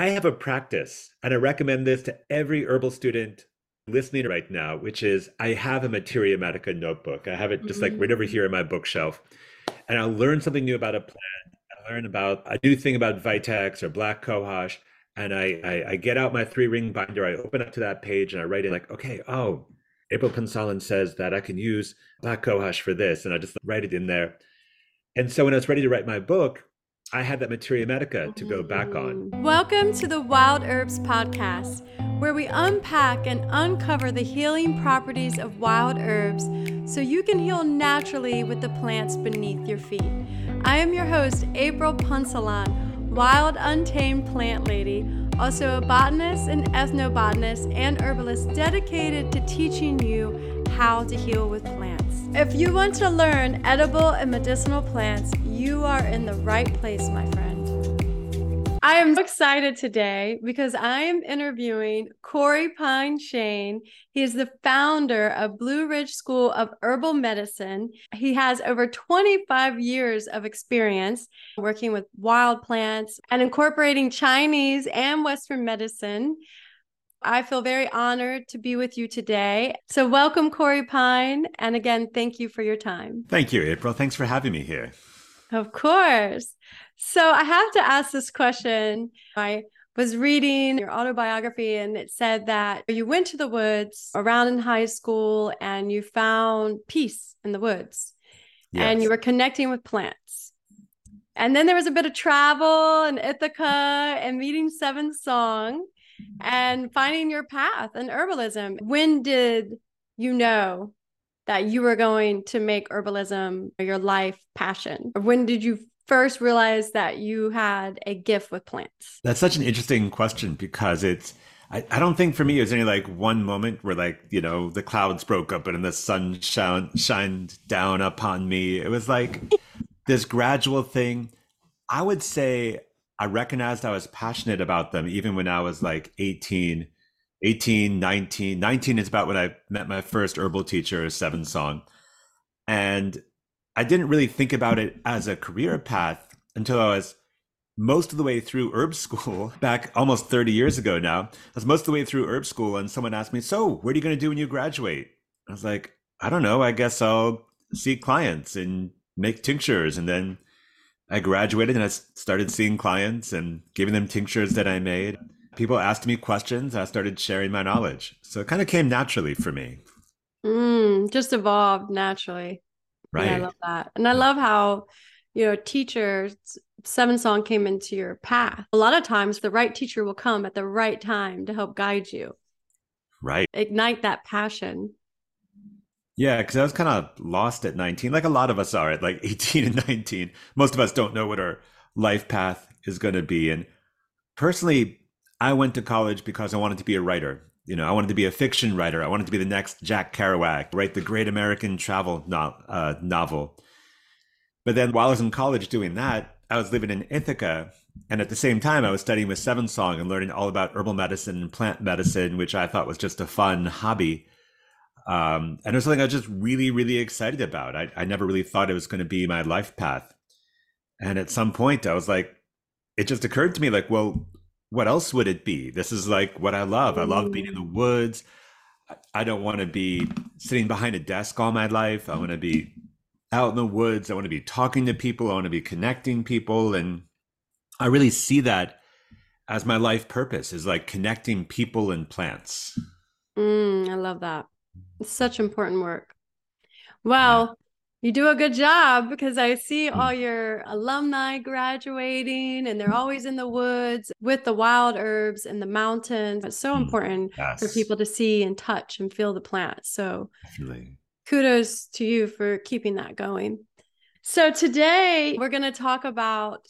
I 0.00 0.08
have 0.08 0.24
a 0.24 0.32
practice, 0.32 1.12
and 1.22 1.34
I 1.34 1.36
recommend 1.36 1.86
this 1.86 2.02
to 2.04 2.18
every 2.30 2.64
herbal 2.64 2.90
student 2.90 3.44
listening 3.86 4.26
right 4.26 4.50
now, 4.50 4.78
which 4.78 5.02
is 5.02 5.28
I 5.38 5.48
have 5.48 5.84
a 5.84 5.90
Materia 5.90 6.38
Medica 6.38 6.72
notebook. 6.72 7.28
I 7.28 7.36
have 7.36 7.52
it 7.52 7.66
just 7.66 7.82
like 7.82 7.92
mm-hmm. 7.92 8.00
right 8.00 8.12
over 8.12 8.22
here 8.22 8.46
in 8.46 8.50
my 8.50 8.62
bookshelf. 8.62 9.20
And 9.90 9.98
I'll 9.98 10.08
learn 10.08 10.40
something 10.40 10.64
new 10.64 10.74
about 10.74 10.94
a 10.94 11.00
plant. 11.00 11.58
I 11.70 11.92
learn 11.92 12.06
about 12.06 12.50
a 12.50 12.58
new 12.64 12.76
thing 12.76 12.96
about 12.96 13.22
Vitex 13.22 13.82
or 13.82 13.90
black 13.90 14.24
cohosh. 14.24 14.78
And 15.16 15.34
I, 15.34 15.60
I, 15.62 15.90
I 15.90 15.96
get 15.96 16.16
out 16.16 16.32
my 16.32 16.46
three 16.46 16.66
ring 16.66 16.92
binder. 16.92 17.26
I 17.26 17.34
open 17.34 17.60
up 17.60 17.72
to 17.72 17.80
that 17.80 18.00
page 18.00 18.32
and 18.32 18.40
I 18.40 18.46
write 18.46 18.64
in 18.64 18.72
like, 18.72 18.90
okay, 18.90 19.20
oh, 19.28 19.66
April 20.10 20.30
Punsalan 20.30 20.80
says 20.80 21.16
that 21.16 21.34
I 21.34 21.40
can 21.40 21.58
use 21.58 21.94
black 22.22 22.42
cohosh 22.42 22.80
for 22.80 22.94
this. 22.94 23.26
And 23.26 23.34
I 23.34 23.36
just 23.38 23.54
write 23.66 23.84
it 23.84 23.92
in 23.92 24.06
there. 24.06 24.38
And 25.14 25.30
so 25.30 25.44
when 25.44 25.52
I 25.52 25.58
was 25.58 25.68
ready 25.68 25.82
to 25.82 25.90
write 25.90 26.06
my 26.06 26.20
book, 26.20 26.64
I 27.12 27.22
had 27.22 27.40
that 27.40 27.50
Materia 27.50 27.84
Medica 27.84 28.32
to 28.36 28.44
go 28.44 28.62
back 28.62 28.94
on. 28.94 29.32
Mm. 29.32 29.42
Welcome 29.42 29.92
to 29.94 30.06
the 30.06 30.20
Wild 30.20 30.62
Herbs 30.62 31.00
Podcast, 31.00 31.84
where 32.20 32.32
we 32.32 32.46
unpack 32.46 33.26
and 33.26 33.44
uncover 33.50 34.12
the 34.12 34.22
healing 34.22 34.80
properties 34.80 35.36
of 35.36 35.58
wild 35.58 35.98
herbs 35.98 36.44
so 36.84 37.00
you 37.00 37.24
can 37.24 37.40
heal 37.40 37.64
naturally 37.64 38.44
with 38.44 38.60
the 38.60 38.68
plants 38.68 39.16
beneath 39.16 39.66
your 39.66 39.78
feet. 39.78 40.12
I 40.64 40.76
am 40.76 40.94
your 40.94 41.04
host, 41.04 41.46
April 41.56 41.94
Punsalan, 41.94 43.08
wild, 43.08 43.56
untamed 43.58 44.28
plant 44.28 44.68
lady, 44.68 45.04
also 45.36 45.78
a 45.78 45.80
botanist, 45.80 46.48
and 46.48 46.72
ethnobotanist, 46.74 47.74
and 47.74 48.00
herbalist 48.00 48.52
dedicated 48.52 49.32
to 49.32 49.44
teaching 49.46 50.00
you 50.00 50.64
how 50.76 51.02
to 51.02 51.16
heal 51.16 51.48
with 51.48 51.64
plants. 51.64 51.89
If 52.34 52.54
you 52.54 52.72
want 52.72 52.94
to 52.96 53.10
learn 53.10 53.64
edible 53.64 54.10
and 54.10 54.30
medicinal 54.30 54.82
plants, 54.82 55.32
you 55.44 55.84
are 55.84 56.04
in 56.06 56.26
the 56.26 56.34
right 56.34 56.72
place, 56.80 57.08
my 57.08 57.30
friend. 57.32 57.50
I 58.82 58.94
am 58.94 59.18
excited 59.18 59.76
today 59.76 60.40
because 60.42 60.74
I 60.74 61.00
am 61.00 61.22
interviewing 61.22 62.08
CoreyPine 62.24 63.20
Shane. 63.20 63.82
He 64.12 64.22
is 64.22 64.32
the 64.32 64.50
founder 64.64 65.28
of 65.28 65.58
Blue 65.58 65.86
Ridge 65.86 66.12
School 66.14 66.50
of 66.50 66.70
Herbal 66.82 67.12
Medicine. 67.12 67.90
He 68.14 68.34
has 68.34 68.62
over 68.62 68.86
25 68.86 69.78
years 69.80 70.26
of 70.28 70.46
experience 70.46 71.28
working 71.58 71.92
with 71.92 72.06
wild 72.16 72.62
plants 72.62 73.20
and 73.30 73.42
incorporating 73.42 74.08
Chinese 74.08 74.86
and 74.86 75.24
Western 75.24 75.64
medicine. 75.64 76.36
I 77.22 77.42
feel 77.42 77.60
very 77.60 77.90
honored 77.90 78.48
to 78.48 78.58
be 78.58 78.76
with 78.76 78.96
you 78.96 79.06
today. 79.06 79.74
So, 79.90 80.08
welcome, 80.08 80.50
CoreyPine. 80.50 81.44
And 81.58 81.76
again, 81.76 82.08
thank 82.14 82.38
you 82.38 82.48
for 82.48 82.62
your 82.62 82.76
time. 82.76 83.24
Thank 83.28 83.52
you, 83.52 83.62
April. 83.62 83.92
Thanks 83.92 84.14
for 84.14 84.24
having 84.24 84.52
me 84.52 84.62
here. 84.62 84.92
Of 85.52 85.72
course. 85.72 86.54
So, 86.96 87.30
I 87.30 87.44
have 87.44 87.72
to 87.72 87.80
ask 87.80 88.10
this 88.10 88.30
question. 88.30 89.10
I 89.36 89.64
was 89.96 90.16
reading 90.16 90.78
your 90.78 90.90
autobiography 90.90 91.76
and 91.76 91.96
it 91.96 92.10
said 92.10 92.46
that 92.46 92.84
you 92.88 93.04
went 93.04 93.26
to 93.28 93.36
the 93.36 93.48
woods 93.48 94.10
around 94.14 94.48
in 94.48 94.58
high 94.58 94.86
school 94.86 95.52
and 95.60 95.92
you 95.92 96.00
found 96.00 96.78
peace 96.86 97.34
in 97.44 97.52
the 97.52 97.60
woods 97.60 98.14
yes. 98.72 98.84
and 98.84 99.02
you 99.02 99.10
were 99.10 99.18
connecting 99.18 99.68
with 99.68 99.84
plants. 99.84 100.52
And 101.36 101.54
then 101.54 101.66
there 101.66 101.76
was 101.76 101.86
a 101.86 101.90
bit 101.90 102.06
of 102.06 102.14
travel 102.14 103.04
in 103.04 103.18
Ithaca 103.18 103.64
and 103.64 104.38
meeting 104.38 104.70
Seven 104.70 105.12
Song 105.12 105.84
and 106.40 106.92
finding 106.92 107.30
your 107.30 107.44
path 107.44 107.94
in 107.94 108.08
herbalism. 108.08 108.80
When 108.80 109.22
did 109.22 109.74
you 110.16 110.32
know 110.32 110.92
that 111.46 111.64
you 111.64 111.82
were 111.82 111.96
going 111.96 112.44
to 112.44 112.60
make 112.60 112.88
herbalism 112.88 113.70
your 113.78 113.98
life 113.98 114.38
passion? 114.54 115.12
When 115.20 115.46
did 115.46 115.64
you 115.64 115.78
first 116.06 116.40
realize 116.40 116.92
that 116.92 117.18
you 117.18 117.50
had 117.50 117.98
a 118.06 118.14
gift 118.14 118.50
with 118.50 118.64
plants? 118.66 119.20
That's 119.24 119.40
such 119.40 119.56
an 119.56 119.62
interesting 119.62 120.10
question 120.10 120.54
because 120.54 121.04
it's 121.04 121.34
I, 121.70 121.84
I 121.90 121.98
don't 121.98 122.16
think 122.16 122.34
for 122.34 122.44
me 122.44 122.58
it 122.58 122.62
was 122.62 122.72
any 122.72 122.84
like 122.84 123.06
one 123.06 123.44
moment 123.44 123.84
where 123.84 123.94
like, 123.94 124.20
you 124.30 124.40
know, 124.40 124.70
the 124.70 124.82
clouds 124.82 125.22
broke 125.24 125.52
up 125.52 125.66
and 125.66 125.84
the 125.84 125.92
sun 125.92 126.40
shone 126.40 126.90
shined 126.96 127.58
down 127.68 128.00
upon 128.00 128.48
me. 128.48 128.80
It 128.80 128.90
was 128.90 129.08
like 129.08 129.40
this 130.06 130.24
gradual 130.24 130.82
thing. 130.82 131.30
I 131.88 132.02
would 132.02 132.22
say 132.22 132.80
I 133.20 133.26
recognized 133.26 133.84
I 133.84 133.90
was 133.90 134.06
passionate 134.06 134.62
about 134.62 134.92
them 134.92 135.06
even 135.06 135.36
when 135.36 135.46
I 135.46 135.60
was 135.60 135.82
like 135.82 136.10
18, 136.18 136.86
18, 137.42 138.00
19. 138.00 138.58
19 138.58 138.98
is 138.98 139.08
about 139.08 139.26
when 139.26 139.36
I 139.36 139.54
met 139.68 139.86
my 139.86 140.00
first 140.00 140.38
herbal 140.38 140.64
teacher, 140.64 141.08
Seven 141.10 141.44
Song. 141.44 141.82
And 142.66 143.22
I 143.76 143.84
didn't 143.84 144.08
really 144.08 144.26
think 144.26 144.54
about 144.54 144.78
it 144.78 144.98
as 145.04 145.28
a 145.28 145.36
career 145.36 145.78
path 145.78 146.34
until 146.56 146.80
I 146.80 146.96
was 146.96 147.14
most 147.76 148.10
of 148.10 148.16
the 148.16 148.24
way 148.24 148.40
through 148.40 148.72
herb 148.72 148.94
school 148.94 149.52
back 149.60 149.92
almost 149.94 150.30
30 150.30 150.52
years 150.52 150.78
ago 150.78 150.98
now. 150.98 151.24
I 151.24 151.28
was 151.54 151.66
most 151.66 151.80
of 151.80 151.86
the 151.86 151.92
way 151.92 152.06
through 152.06 152.26
herb 152.26 152.46
school 152.46 152.78
and 152.78 152.90
someone 152.90 153.12
asked 153.12 153.34
me, 153.34 153.42
So, 153.42 153.68
what 153.68 153.92
are 153.92 153.98
you 153.98 154.02
going 154.02 154.16
to 154.16 154.20
do 154.20 154.30
when 154.30 154.38
you 154.38 154.46
graduate? 154.46 155.10
I 155.46 155.52
was 155.52 155.62
like, 155.62 155.92
I 156.22 156.30
don't 156.30 156.42
know. 156.42 156.62
I 156.62 156.72
guess 156.72 157.02
I'll 157.02 157.46
see 157.74 157.96
clients 157.96 158.56
and 158.56 158.92
make 159.14 159.42
tinctures 159.42 159.98
and 159.98 160.08
then 160.08 160.38
I 161.10 161.20
graduated 161.20 161.76
and 161.76 161.84
I 161.84 161.88
started 161.88 162.50
seeing 162.50 162.78
clients 162.78 163.32
and 163.32 163.62
giving 163.74 163.92
them 163.92 164.06
tinctures 164.06 164.52
that 164.52 164.68
I 164.68 164.78
made. 164.78 165.18
People 165.56 165.78
asked 165.78 166.06
me 166.06 166.16
questions. 166.16 166.76
I 166.76 166.84
started 166.84 167.18
sharing 167.18 167.50
my 167.50 167.64
knowledge. 167.64 168.16
So 168.22 168.40
it 168.40 168.46
kind 168.46 168.62
of 168.62 168.68
came 168.68 168.88
naturally 168.88 169.34
for 169.34 169.50
me. 169.50 169.78
Mm, 170.46 171.10
just 171.10 171.32
evolved 171.32 171.90
naturally. 171.90 172.62
Right. 173.12 173.26
Yeah, 173.26 173.36
I 173.36 173.38
love 173.38 173.54
that. 173.62 173.90
And 173.96 174.06
I 174.06 174.12
love 174.12 174.36
how, 174.36 174.84
you 175.34 175.46
know, 175.46 175.56
teachers, 175.56 176.36
Seven 176.84 177.18
Song 177.18 177.42
came 177.42 177.66
into 177.66 177.96
your 177.96 178.14
path. 178.16 178.64
A 178.72 178.76
lot 178.76 178.94
of 178.94 179.02
times 179.02 179.40
the 179.40 179.50
right 179.50 179.74
teacher 179.74 180.04
will 180.04 180.14
come 180.14 180.46
at 180.46 180.54
the 180.54 180.64
right 180.64 181.00
time 181.00 181.46
to 181.46 181.54
help 181.54 181.74
guide 181.74 182.10
you. 182.12 182.36
Right. 183.20 183.48
Ignite 183.52 184.02
that 184.02 184.24
passion. 184.24 184.94
Yeah, 186.20 186.42
because 186.42 186.58
I 186.58 186.62
was 186.62 186.74
kind 186.74 186.86
of 186.90 187.18
lost 187.18 187.64
at 187.64 187.76
19, 187.76 188.12
like 188.12 188.24
a 188.24 188.28
lot 188.28 188.50
of 188.50 188.58
us 188.58 188.74
are 188.74 188.90
at 188.90 189.02
like 189.02 189.20
18 189.22 189.64
and 189.64 189.88
19. 189.88 190.30
Most 190.54 190.74
of 190.74 190.80
us 190.80 190.92
don't 190.92 191.14
know 191.14 191.26
what 191.26 191.40
our 191.40 191.60
life 191.96 192.28
path 192.28 192.68
is 192.84 192.98
going 192.98 193.14
to 193.14 193.22
be. 193.22 193.48
And 193.48 193.64
personally, 194.36 194.98
I 195.40 195.54
went 195.54 195.74
to 195.76 195.82
college 195.82 196.22
because 196.26 196.52
I 196.52 196.58
wanted 196.58 196.76
to 196.76 196.84
be 196.84 196.94
a 196.94 197.00
writer. 197.00 197.40
You 197.64 197.74
know, 197.74 197.88
I 197.88 197.92
wanted 197.92 198.08
to 198.08 198.14
be 198.14 198.26
a 198.26 198.30
fiction 198.30 198.76
writer. 198.76 199.02
I 199.02 199.06
wanted 199.06 199.24
to 199.28 199.32
be 199.32 199.38
the 199.38 199.46
next 199.46 199.82
Jack 199.82 200.14
Kerouac, 200.14 200.74
write 200.74 200.92
the 200.92 201.00
great 201.00 201.26
American 201.26 201.78
travel 201.78 202.22
no- 202.26 202.54
uh, 202.68 202.96
novel. 203.00 203.56
But 204.66 204.74
then 204.74 204.92
while 204.92 205.06
I 205.06 205.12
was 205.12 205.22
in 205.22 205.30
college 205.30 205.68
doing 205.68 205.94
that, 205.94 206.36
I 206.50 206.58
was 206.58 206.70
living 206.70 206.90
in 206.90 207.06
Ithaca. 207.08 207.72
And 208.10 208.20
at 208.20 208.28
the 208.28 208.36
same 208.36 208.60
time, 208.60 208.84
I 208.84 208.90
was 208.90 209.00
studying 209.00 209.26
with 209.26 209.38
Seven 209.38 209.68
Song 209.68 209.98
and 209.98 210.10
learning 210.10 210.32
all 210.32 210.48
about 210.48 210.76
herbal 210.76 210.92
medicine 210.92 211.40
and 211.40 211.50
plant 211.50 211.80
medicine, 211.80 212.36
which 212.36 212.54
I 212.54 212.66
thought 212.66 212.86
was 212.86 212.98
just 212.98 213.22
a 213.22 213.26
fun 213.26 213.64
hobby. 213.64 214.26
Um, 215.06 215.58
and 215.64 215.74
it 215.74 215.76
was 215.76 215.84
something 215.84 216.00
I 216.00 216.04
was 216.04 216.12
just 216.12 216.28
really, 216.28 216.70
really 216.70 216.98
excited 216.98 217.40
about. 217.40 217.76
I, 217.76 217.90
I 217.96 218.04
never 218.04 218.26
really 218.26 218.42
thought 218.42 218.70
it 218.70 218.74
was 218.74 218.86
going 218.86 219.00
to 219.00 219.04
be 219.04 219.26
my 219.26 219.42
life 219.42 219.76
path. 219.76 220.12
And 221.00 221.18
at 221.18 221.30
some 221.30 221.52
point, 221.52 221.86
I 221.86 221.94
was 221.94 222.08
like, 222.08 222.34
it 222.96 223.04
just 223.04 223.24
occurred 223.24 223.54
to 223.54 223.60
me, 223.60 223.70
like, 223.70 223.88
well, 223.88 224.26
what 224.70 224.86
else 224.86 225.12
would 225.12 225.26
it 225.26 225.44
be? 225.44 225.70
This 225.70 225.92
is 225.92 226.08
like 226.08 226.38
what 226.38 226.54
I 226.54 226.62
love. 226.62 226.98
I 226.98 227.04
love 227.04 227.32
being 227.32 227.46
in 227.46 227.54
the 227.54 227.62
woods. 227.62 228.22
I 229.14 229.24
don't 229.24 229.42
want 229.42 229.58
to 229.58 229.66
be 229.66 230.08
sitting 230.38 230.68
behind 230.68 230.94
a 230.94 231.00
desk 231.00 231.38
all 231.40 231.52
my 231.52 231.66
life. 231.66 232.08
I 232.08 232.16
want 232.16 232.30
to 232.30 232.36
be 232.36 232.72
out 233.32 233.50
in 233.50 233.56
the 233.56 233.66
woods. 233.66 234.10
I 234.10 234.14
want 234.14 234.24
to 234.24 234.30
be 234.30 234.40
talking 234.40 234.86
to 234.86 234.94
people. 234.94 235.30
I 235.30 235.34
want 235.34 235.44
to 235.44 235.50
be 235.50 235.60
connecting 235.60 236.24
people. 236.24 236.74
And 236.74 237.02
I 237.78 237.86
really 237.86 238.10
see 238.10 238.40
that 238.40 238.80
as 239.48 239.66
my 239.66 239.76
life 239.76 240.06
purpose 240.06 240.52
is 240.52 240.66
like 240.66 240.86
connecting 240.86 241.44
people 241.44 241.90
and 241.90 242.08
plants. 242.08 242.78
Mm, 243.36 243.88
I 243.88 243.94
love 243.94 244.20
that. 244.20 244.46
It's 245.00 245.10
such 245.10 245.40
important 245.40 245.82
work. 245.82 246.14
Well, 247.02 247.56
you 248.02 248.12
do 248.12 248.28
a 248.28 248.34
good 248.34 248.54
job 248.54 249.10
because 249.10 249.36
I 249.36 249.54
see 249.56 249.88
hmm. 249.88 249.98
all 249.98 250.12
your 250.12 250.62
alumni 250.66 251.38
graduating 251.38 252.66
and 252.66 252.80
they're 252.80 252.94
always 252.94 253.24
in 253.24 253.36
the 253.36 253.48
woods 253.48 254.10
with 254.20 254.44
the 254.44 254.52
wild 254.52 254.96
herbs 254.96 255.44
and 255.46 255.60
the 255.60 255.66
mountains. 255.66 256.44
It's 256.44 256.56
so 256.56 256.74
hmm. 256.74 256.82
important 256.82 257.32
yes. 257.36 257.60
for 257.60 257.68
people 257.68 257.96
to 257.96 258.06
see 258.06 258.42
and 258.42 258.56
touch 258.56 259.00
and 259.00 259.12
feel 259.12 259.34
the 259.34 259.40
plants. 259.40 259.90
So 259.90 260.30
Definitely. 260.44 260.96
kudos 261.26 261.86
to 261.94 262.04
you 262.04 262.26
for 262.26 262.58
keeping 262.58 262.94
that 262.94 263.16
going. 263.16 263.60
So 264.22 264.50
today 264.50 265.36
we're 265.38 265.48
going 265.48 265.62
to 265.62 265.72
talk 265.72 266.04
about 266.04 266.66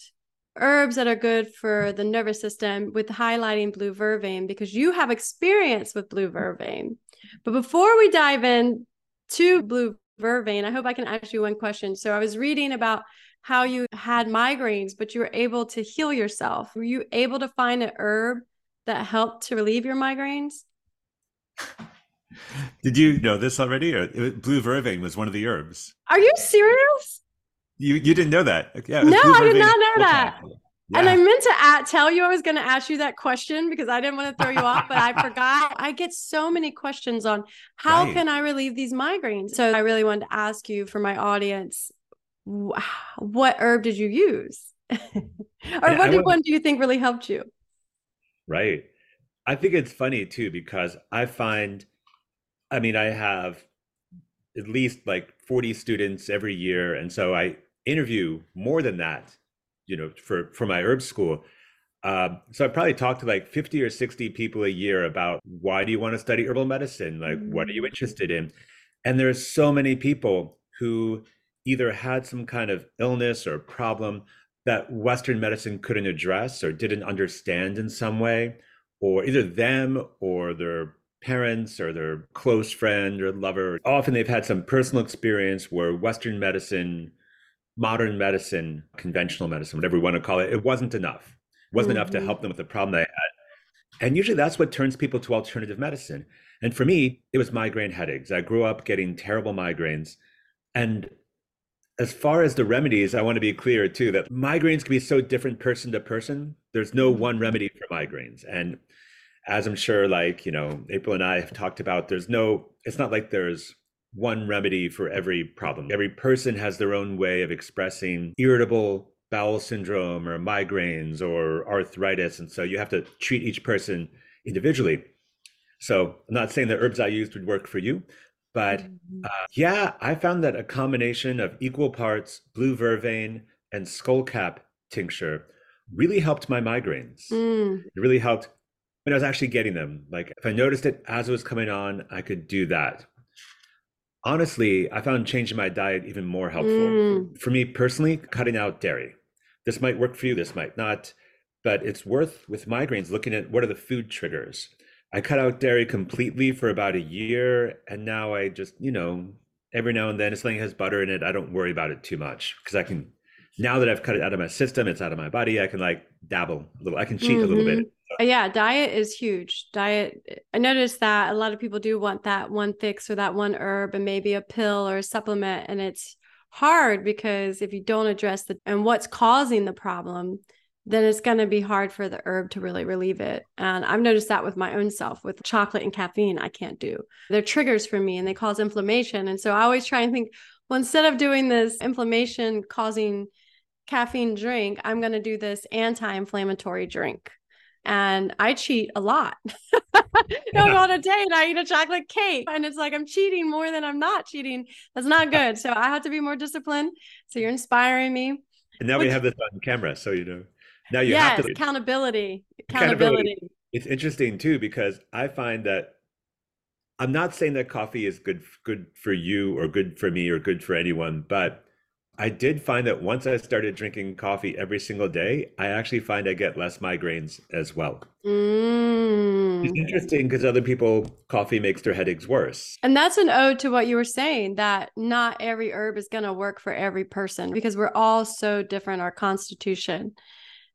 herbs 0.57 0.97
that 0.97 1.07
are 1.07 1.17
good 1.17 1.53
for 1.55 1.93
the 1.93 2.05
nervous 2.05 2.41
system 2.41 2.93
with 2.93 3.07
highlighting 3.09 3.73
blue 3.73 3.95
vervain 3.95 4.47
because 4.47 4.75
you 4.75 4.93
have 4.93 5.11
experience 5.11 5.95
with 5.95 6.09
blue 6.09 6.31
vervain. 6.31 6.97
But 7.45 7.53
before 7.53 7.97
we 7.99 8.11
dive 8.11 8.45
in 8.45 8.87
to 9.31 9.63
blue 9.63 9.97
vervain, 10.21 10.65
I 10.65 10.71
hope 10.71 10.87
I 10.87 10.93
can 10.93 11.07
ask 11.07 11.33
you 11.33 11.43
one 11.43 11.55
question. 11.55 11.97
So 11.97 12.13
I 12.13 12.19
was 12.19 12.37
reading 12.37 12.73
about 12.73 13.03
how 13.43 13.63
you 13.63 13.87
had 13.93 14.27
migraines, 14.27 14.93
but 14.99 15.15
you 15.15 15.21
were 15.21 15.31
able 15.33 15.67
to 15.67 15.83
heal 15.83 16.13
yourself. 16.13 16.75
Were 16.75 16.83
you 16.83 17.05
able 17.13 17.39
to 17.39 17.49
find 17.49 17.83
an 17.83 17.93
herb 17.99 18.39
that 18.87 19.07
helped 19.07 19.47
to 19.47 19.57
relieve 19.57 19.85
your 19.85 19.97
migraines? 19.97 20.65
Did 22.83 22.97
you 22.97 23.19
know 23.21 23.37
this 23.39 23.59
already? 23.61 23.95
Or 23.95 24.07
blue 24.09 24.61
vervain 24.61 25.01
was 25.01 25.17
one 25.17 25.27
of 25.27 25.33
the 25.33 25.47
herbs. 25.47 25.95
Are 26.09 26.19
you 26.19 26.33
serious? 26.37 27.20
You 27.81 27.95
you 27.95 28.15
didn't 28.15 28.29
know 28.29 28.43
that? 28.43 28.73
Yeah, 28.87 29.03
no, 29.05 29.19
I 29.19 29.41
did 29.43 29.57
not 29.57 29.75
know 29.79 30.05
that. 30.05 30.41
And 30.95 31.09
I 31.09 31.17
meant 31.17 31.43
to 31.43 31.53
at, 31.63 31.87
tell 31.87 32.11
you 32.11 32.23
I 32.25 32.29
was 32.29 32.43
going 32.43 32.57
to 32.57 32.63
ask 32.63 32.91
you 32.91 32.99
that 32.99 33.17
question 33.17 33.71
because 33.71 33.89
I 33.89 34.03
didn't 34.03 34.17
want 34.19 34.37
to 34.37 34.43
throw 34.43 34.53
you 34.53 34.59
off, 34.59 34.87
but 34.87 34.99
I 34.99 35.13
forgot. 35.23 35.77
I 35.77 35.93
get 35.93 36.13
so 36.13 36.51
many 36.51 36.73
questions 36.73 37.25
on 37.25 37.45
how 37.77 38.05
right. 38.05 38.13
can 38.13 38.29
I 38.29 38.41
relieve 38.41 38.77
these 38.77 38.93
migraines? 38.93 39.51
So 39.51 39.73
I 39.73 39.79
really 39.79 40.05
wanted 40.05 40.27
to 40.27 40.35
ask 40.35 40.69
you 40.69 40.85
for 40.85 40.99
my 40.99 41.17
audience 41.17 41.91
what 42.45 43.57
herb 43.61 43.83
did 43.83 43.97
you 43.97 44.09
use? 44.09 44.63
or 44.91 44.99
yeah, 45.73 45.99
what 45.99 46.11
did, 46.11 46.25
one 46.25 46.43
do 46.43 46.51
you 46.53 46.59
think 46.59 46.81
really 46.81 46.99
helped 46.99 47.31
you? 47.31 47.45
Right. 48.47 48.85
I 49.47 49.55
think 49.55 49.73
it's 49.73 49.93
funny 49.93 50.27
too 50.27 50.51
because 50.51 50.99
I 51.11 51.25
find, 51.25 51.87
I 52.71 52.81
mean, 52.81 52.97
I 52.97 53.05
have 53.05 53.65
at 54.59 54.69
least 54.69 55.07
like 55.07 55.33
40 55.47 55.73
students 55.73 56.29
every 56.29 56.55
year. 56.55 56.95
And 56.95 57.11
so 57.11 57.35
I 57.35 57.57
interview 57.87 58.43
more 58.55 58.83
than 58.83 58.99
that 58.99 59.37
you 59.91 59.97
know, 59.97 60.11
for 60.17 60.51
for 60.55 60.67
my 60.67 60.81
herb 60.81 61.03
school. 61.03 61.45
Um, 62.03 62.41
so 62.53 62.65
I 62.65 62.69
probably 62.69 62.95
talked 62.95 63.21
to 63.21 63.27
like 63.27 63.49
50 63.49 63.83
or 63.83 63.91
60 63.91 64.31
people 64.31 64.65
a 64.65 64.69
year 64.69 65.05
about 65.05 65.41
why 65.45 65.85
do 65.85 65.93
you 65.93 66.01
want 66.01 66.15
to 66.15 66.19
study 66.19 66.47
herbal 66.47 66.65
medicine? 66.65 67.21
Like, 67.21 67.33
mm-hmm. 67.33 67.53
what 67.53 67.69
are 67.69 67.73
you 67.73 67.83
mm. 67.83 67.89
interested 67.89 68.31
in? 68.31 68.53
And 69.05 69.21
there's 69.21 69.47
so 69.47 69.71
many 69.71 69.97
people 69.97 70.59
who 70.79 71.25
either 71.67 71.93
had 71.93 72.25
some 72.25 72.47
kind 72.47 72.71
of 72.71 72.87
illness 72.99 73.47
or 73.47 73.59
problem 73.59 74.23
that 74.65 74.91
Western 74.91 75.41
medicine 75.41 75.79
couldn't 75.79 76.07
address 76.07 76.65
or 76.65 76.73
didn't 76.73 77.03
understand 77.03 77.77
in 77.77 77.91
some 77.91 78.21
way, 78.21 78.57
or 79.01 79.25
either 79.25 79.43
them 79.43 80.07
or 80.21 80.55
their 80.55 80.95
parents 81.23 81.81
or 81.81 81.93
their 81.93 82.29
close 82.33 82.71
friend 82.71 83.21
or 83.21 83.33
lover. 83.33 83.79
Often 83.85 84.15
they've 84.15 84.27
had 84.27 84.47
some 84.47 84.63
personal 84.63 85.05
experience 85.05 85.71
where 85.71 85.95
Western 85.95 86.39
medicine 86.39 87.13
modern 87.81 88.19
medicine, 88.19 88.85
conventional 88.99 89.49
medicine, 89.49 89.79
whatever 89.79 89.97
we 89.97 90.03
want 90.03 90.15
to 90.15 90.21
call 90.21 90.39
it, 90.39 90.53
it 90.53 90.63
wasn't 90.63 90.95
enough. 90.95 91.35
It 91.73 91.77
wasn't 91.77 91.93
mm-hmm. 91.93 91.97
enough 91.97 92.11
to 92.11 92.19
mm-hmm. 92.19 92.27
help 92.27 92.43
them 92.43 92.51
with 92.51 92.59
the 92.59 92.65
problem 92.65 92.93
they 92.93 93.01
had. 93.01 94.03
And 94.03 94.17
usually 94.17 94.37
that's 94.37 94.59
what 94.59 94.71
turns 94.71 94.97
people 94.97 95.19
to 95.21 95.35
alternative 95.35 95.79
medicine. 95.79 96.27
And 96.63 96.77
for 96.77 96.85
me, 96.85 97.23
it 97.33 97.39
was 97.39 97.53
migraine 97.53 97.91
headaches. 97.91 98.31
I 98.31 98.43
grew 98.43 98.65
up 98.65 98.85
getting 98.85 99.17
terrible 99.17 99.55
migraines. 99.55 100.17
And 100.75 101.09
as 101.99 102.13
far 102.13 102.43
as 102.43 102.55
the 102.55 102.67
remedies, 102.67 103.15
I 103.15 103.23
want 103.23 103.37
to 103.37 103.41
be 103.41 103.55
clear 103.55 103.89
too 103.89 104.13
that 104.13 104.31
migraines 104.31 104.85
can 104.85 104.91
be 104.91 105.01
so 105.01 105.23
different 105.23 105.59
person 105.59 105.91
to 105.93 106.01
person. 106.01 106.57
There's 106.75 106.93
no 106.93 107.11
one 107.11 107.37
mm-hmm. 107.37 107.43
remedy 107.43 107.69
for 107.69 107.95
migraines. 107.95 108.45
And 108.47 108.79
as 109.49 109.67
I'm 109.67 109.75
sure, 109.75 110.07
like, 110.07 110.45
you 110.45 110.53
know, 110.53 110.85
April 110.91 111.15
and 111.15 111.25
I 111.25 111.41
have 111.41 111.55
talked 111.55 111.81
about, 111.81 112.09
there's 112.09 112.29
no, 112.29 112.67
it's 112.85 112.99
not 112.99 113.11
like 113.11 113.31
there's 113.31 113.75
one 114.15 114.49
remedy 114.49 114.89
for 114.89 115.09
every 115.09 115.45
problem. 115.45 115.89
Every 115.93 116.09
person 116.09 116.57
has 116.57 116.79
their 116.79 116.95
own 116.95 117.17
way 117.17 117.43
of 117.43 117.51
expressing 117.51 118.35
irritable 118.39 119.11
bowel 119.31 119.61
syndrome 119.61 120.29
or 120.29 120.39
migraines 120.39 121.23
or 121.23 121.69
arthritis. 121.69 122.41
And 122.41 122.51
so 122.51 122.63
you 122.63 122.79
have 122.79 122.89
to 122.91 123.03
treat 123.21 123.43
each 123.43 123.63
person 123.63 124.09
individually. 124.45 125.05
So 125.79 126.17
I'm 126.29 126.35
not 126.35 126.51
saying 126.51 126.69
the 126.69 126.77
herbs 126.77 127.01
I 127.01 127.07
used 127.07 127.35
would 127.35 127.47
work 127.47 127.67
for 127.67 127.79
you, 127.79 128.03
but 128.53 128.81
mm-hmm. 128.81 129.25
uh, 129.25 129.47
yeah, 129.55 129.93
I 130.01 130.15
found 130.15 130.43
that 130.45 130.57
a 130.57 130.65
combination 130.65 131.41
of 131.41 131.57
equal 131.61 131.91
parts 131.91 132.41
blue 132.55 132.77
vervain 132.77 133.43
and 133.73 133.87
skullcap 133.87 134.59
tincture 134.91 135.47
really 135.95 136.21
helped 136.21 136.49
my 136.49 136.61
migraines. 136.61 137.31
Mm. 137.31 137.85
It 137.85 138.01
really 138.01 138.19
helped 138.19 138.49
when 139.05 139.13
I 139.13 139.17
was 139.17 139.23
actually 139.23 139.49
getting 139.49 139.75
them. 139.75 140.05
Like 140.11 140.33
if 140.37 140.45
I 140.45 140.53
noticed 140.53 140.87
it 140.87 141.03
as 141.07 141.29
it 141.29 141.33
was 141.33 141.45
coming 141.45 141.69
on, 141.69 142.05
I 142.11 142.23
could 142.23 142.49
do 142.49 142.67
that 142.67 143.07
honestly, 144.25 144.91
I 144.93 145.01
found 145.01 145.27
changing 145.27 145.57
my 145.57 145.69
diet 145.69 146.05
even 146.07 146.25
more 146.25 146.51
helpful. 146.51 146.73
Mm. 146.73 147.41
For 147.41 147.51
me 147.51 147.65
personally, 147.65 148.17
cutting 148.17 148.57
out 148.57 148.81
dairy. 148.81 149.15
This 149.67 149.81
might 149.81 149.99
work 149.99 150.17
for 150.17 150.27
you, 150.27 150.35
this 150.35 150.55
might 150.55 150.77
not, 150.77 151.13
but 151.63 151.85
it's 151.85 152.07
worth 152.07 152.49
with 152.49 152.67
migraines 152.67 153.11
looking 153.11 153.35
at 153.35 153.51
what 153.51 153.63
are 153.63 153.69
the 153.69 153.75
food 153.75 154.11
triggers. 154.11 154.69
I 155.13 155.21
cut 155.21 155.39
out 155.39 155.61
dairy 155.61 155.87
completely 155.87 156.53
for 156.53 156.69
about 156.69 156.95
a 156.95 157.01
year, 157.01 157.81
and 157.89 158.05
now 158.05 158.35
I 158.35 158.49
just, 158.49 158.75
you 158.79 158.93
know, 158.93 159.29
every 159.75 159.93
now 159.93 160.09
and 160.09 160.19
then, 160.19 160.33
if 160.33 160.39
something 160.39 160.59
has 160.59 160.73
butter 160.73 161.03
in 161.03 161.11
it, 161.11 161.23
I 161.23 161.33
don't 161.33 161.53
worry 161.53 161.71
about 161.71 161.91
it 161.91 162.03
too 162.03 162.17
much 162.17 162.57
because 162.63 162.77
I 162.77 162.83
can. 162.85 163.13
Now 163.59 163.81
that 163.81 163.89
I've 163.89 164.03
cut 164.03 164.17
it 164.17 164.23
out 164.23 164.33
of 164.33 164.39
my 164.39 164.47
system, 164.47 164.89
it's 164.89 165.03
out 165.03 165.13
of 165.13 165.19
my 165.19 165.29
body. 165.29 165.61
I 165.61 165.67
can 165.67 165.81
like 165.81 166.07
dabble 166.27 166.65
a 166.81 166.85
little. 166.85 166.99
I 166.99 167.05
can 167.05 167.19
cheat 167.19 167.33
mm-hmm. 167.33 167.45
a 167.45 167.47
little 167.47 167.65
bit. 167.65 167.93
Uh, 168.19 168.25
yeah, 168.25 168.49
diet 168.49 168.93
is 168.93 169.15
huge. 169.15 169.67
Diet, 169.73 170.45
I 170.53 170.59
noticed 170.59 171.01
that 171.01 171.33
a 171.33 171.37
lot 171.37 171.53
of 171.53 171.61
people 171.61 171.79
do 171.79 171.99
want 171.99 172.25
that 172.25 172.51
one 172.51 172.75
fix 172.75 173.09
or 173.09 173.15
that 173.15 173.35
one 173.35 173.55
herb 173.55 173.95
and 173.95 174.05
maybe 174.05 174.35
a 174.35 174.41
pill 174.41 174.89
or 174.89 174.99
a 174.99 175.03
supplement. 175.03 175.67
And 175.69 175.81
it's 175.81 176.17
hard 176.49 177.05
because 177.05 177.63
if 177.63 177.73
you 177.73 177.83
don't 177.83 178.07
address 178.07 178.45
the 178.45 178.59
and 178.67 178.85
what's 178.85 179.07
causing 179.07 179.65
the 179.65 179.73
problem, 179.73 180.41
then 180.87 181.05
it's 181.05 181.21
going 181.21 181.39
to 181.39 181.47
be 181.47 181.61
hard 181.61 181.93
for 181.93 182.09
the 182.09 182.21
herb 182.25 182.51
to 182.51 182.61
really 182.61 182.85
relieve 182.85 183.21
it. 183.21 183.45
And 183.57 183.85
I've 183.85 184.01
noticed 184.01 184.29
that 184.29 184.45
with 184.45 184.57
my 184.57 184.75
own 184.75 184.91
self 184.91 185.23
with 185.23 185.43
chocolate 185.45 185.85
and 185.85 185.93
caffeine, 185.93 186.39
I 186.39 186.49
can't 186.49 186.81
do. 186.81 186.99
They're 187.29 187.43
triggers 187.43 187.87
for 187.87 188.01
me 188.01 188.19
and 188.19 188.27
they 188.27 188.35
cause 188.35 188.59
inflammation. 188.59 189.29
And 189.29 189.39
so 189.39 189.53
I 189.53 189.63
always 189.63 189.85
try 189.85 190.01
and 190.01 190.13
think, 190.13 190.31
well, 190.69 190.79
instead 190.79 191.05
of 191.05 191.19
doing 191.19 191.49
this 191.49 191.81
inflammation 191.81 192.65
causing 192.69 193.27
caffeine 193.87 194.35
drink, 194.35 194.81
I'm 194.83 195.01
going 195.01 195.13
to 195.13 195.21
do 195.21 195.39
this 195.39 195.65
anti 195.71 196.13
inflammatory 196.13 196.87
drink 196.87 197.31
and 197.85 198.35
I 198.39 198.55
cheat 198.55 198.91
a 198.95 199.01
lot. 199.01 199.37
no, 200.55 200.77
on 200.77 200.91
a 200.91 200.99
date, 200.99 201.29
I 201.33 201.49
eat 201.51 201.57
a 201.57 201.65
chocolate 201.65 202.09
cake, 202.09 202.47
and 202.51 202.65
it's 202.65 202.77
like 202.77 202.93
I'm 202.93 203.07
cheating 203.07 203.51
more 203.51 203.71
than 203.71 203.85
I'm 203.85 203.99
not 203.99 204.27
cheating. 204.27 204.67
That's 204.95 205.07
not 205.07 205.31
good. 205.33 205.59
So 205.59 205.73
I 205.75 205.85
have 205.85 206.03
to 206.03 206.11
be 206.11 206.21
more 206.21 206.37
disciplined. 206.37 206.93
So 207.29 207.39
you're 207.39 207.51
inspiring 207.51 208.13
me. 208.13 208.41
And 208.81 208.89
now 208.89 208.99
Which, 208.99 209.07
we 209.07 209.13
have 209.13 209.23
this 209.23 209.35
on 209.53 209.61
camera, 209.61 209.97
so 209.97 210.11
you 210.11 210.25
know. 210.25 210.45
Now 210.93 211.01
you 211.01 211.11
yes, 211.11 211.37
have 211.37 211.47
to 211.47 211.53
accountability. 211.53 212.45
accountability. 212.69 213.33
Accountability. 213.33 213.51
It's 213.73 213.87
interesting 213.87 214.39
too 214.39 214.59
because 214.59 214.99
I 215.13 215.29
find 215.29 215.65
that 215.67 215.91
I'm 216.99 217.13
not 217.13 217.35
saying 217.35 217.55
that 217.55 217.69
coffee 217.69 218.07
is 218.07 218.19
good 218.19 218.43
good 218.65 218.87
for 218.95 219.13
you 219.13 219.59
or 219.59 219.69
good 219.69 219.99
for 219.99 220.11
me 220.11 220.29
or 220.29 220.39
good 220.39 220.63
for 220.63 220.75
anyone, 220.75 221.25
but 221.29 221.65
I 222.21 222.29
did 222.29 222.63
find 222.63 222.87
that 222.87 223.03
once 223.03 223.27
I 223.27 223.39
started 223.39 223.75
drinking 223.77 224.17
coffee 224.17 224.55
every 224.59 224.79
single 224.79 225.09
day, 225.09 225.53
I 225.59 225.69
actually 225.69 226.01
find 226.01 226.29
I 226.29 226.35
get 226.35 226.55
less 226.55 226.77
migraines 226.77 227.41
as 227.51 227.75
well. 227.75 228.03
Mm. 228.27 229.65
It's 229.65 229.73
interesting 229.75 230.29
because 230.29 230.45
other 230.45 230.61
people, 230.61 231.19
coffee 231.29 231.59
makes 231.59 231.81
their 231.81 231.95
headaches 231.95 232.29
worse. 232.29 232.77
And 232.83 232.95
that's 232.95 233.17
an 233.17 233.31
ode 233.31 233.59
to 233.61 233.71
what 233.71 233.87
you 233.87 233.97
were 233.97 234.05
saying 234.05 234.57
that 234.57 234.91
not 234.99 235.39
every 235.41 235.73
herb 235.73 235.97
is 235.97 236.09
going 236.13 236.25
to 236.25 236.33
work 236.35 236.61
for 236.61 236.75
every 236.75 237.07
person 237.07 237.55
because 237.55 237.75
we're 237.75 237.93
all 237.95 238.27
so 238.27 238.63
different, 238.63 239.01
our 239.01 239.11
constitution. 239.11 240.13